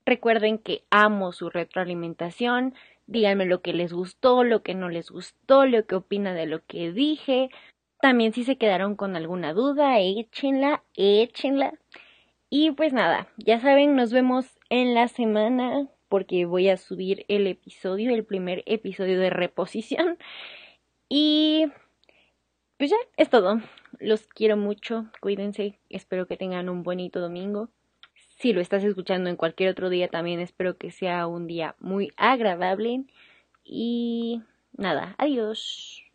Recuerden 0.05 0.58
que 0.58 0.84
amo 0.89 1.34
su 1.34 1.49
retroalimentación. 1.49 2.73
Díganme 3.05 3.45
lo 3.45 3.62
que 3.62 3.73
les 3.73 3.91
gustó, 3.91 4.43
lo 4.43 4.63
que 4.63 4.75
no 4.75 4.89
les 4.89 5.10
gustó, 5.12 5.65
lo 5.65 5.86
que 5.86 5.95
opinan 5.95 6.36
de 6.36 6.45
lo 6.45 6.65
que 6.65 6.91
dije. 6.91 7.49
También 8.01 8.34
si 8.34 8.43
se 8.43 8.58
quedaron 8.58 8.95
con 8.95 9.15
alguna 9.15 9.53
duda, 9.53 9.99
échenla, 9.99 10.84
échenla. 10.95 11.73
Y 12.49 12.71
pues 12.71 12.93
nada, 12.93 13.27
ya 13.38 13.59
saben, 13.59 13.95
nos 13.95 14.12
vemos 14.12 14.59
en 14.69 14.95
la 14.95 15.07
semana 15.07 15.88
porque 16.09 16.45
voy 16.45 16.69
a 16.69 16.77
subir 16.77 17.25
el 17.27 17.45
episodio, 17.45 18.13
el 18.13 18.25
primer 18.25 18.63
episodio 18.65 19.19
de 19.19 19.29
reposición. 19.29 20.17
Y 21.07 21.67
pues 22.77 22.89
ya, 22.89 22.97
es 23.17 23.29
todo. 23.29 23.62
Los 23.99 24.27
quiero 24.27 24.57
mucho, 24.57 25.12
cuídense, 25.21 25.79
espero 25.89 26.27
que 26.27 26.38
tengan 26.38 26.69
un 26.69 26.83
bonito 26.83 27.19
domingo. 27.19 27.69
Si 28.39 28.53
lo 28.53 28.62
estás 28.62 28.83
escuchando 28.83 29.29
en 29.29 29.35
cualquier 29.35 29.69
otro 29.69 29.89
día, 29.89 30.07
también 30.07 30.39
espero 30.39 30.77
que 30.77 30.91
sea 30.91 31.27
un 31.27 31.45
día 31.45 31.75
muy 31.79 32.12
agradable. 32.17 33.03
Y 33.63 34.41
nada, 34.73 35.13
adiós. 35.17 36.08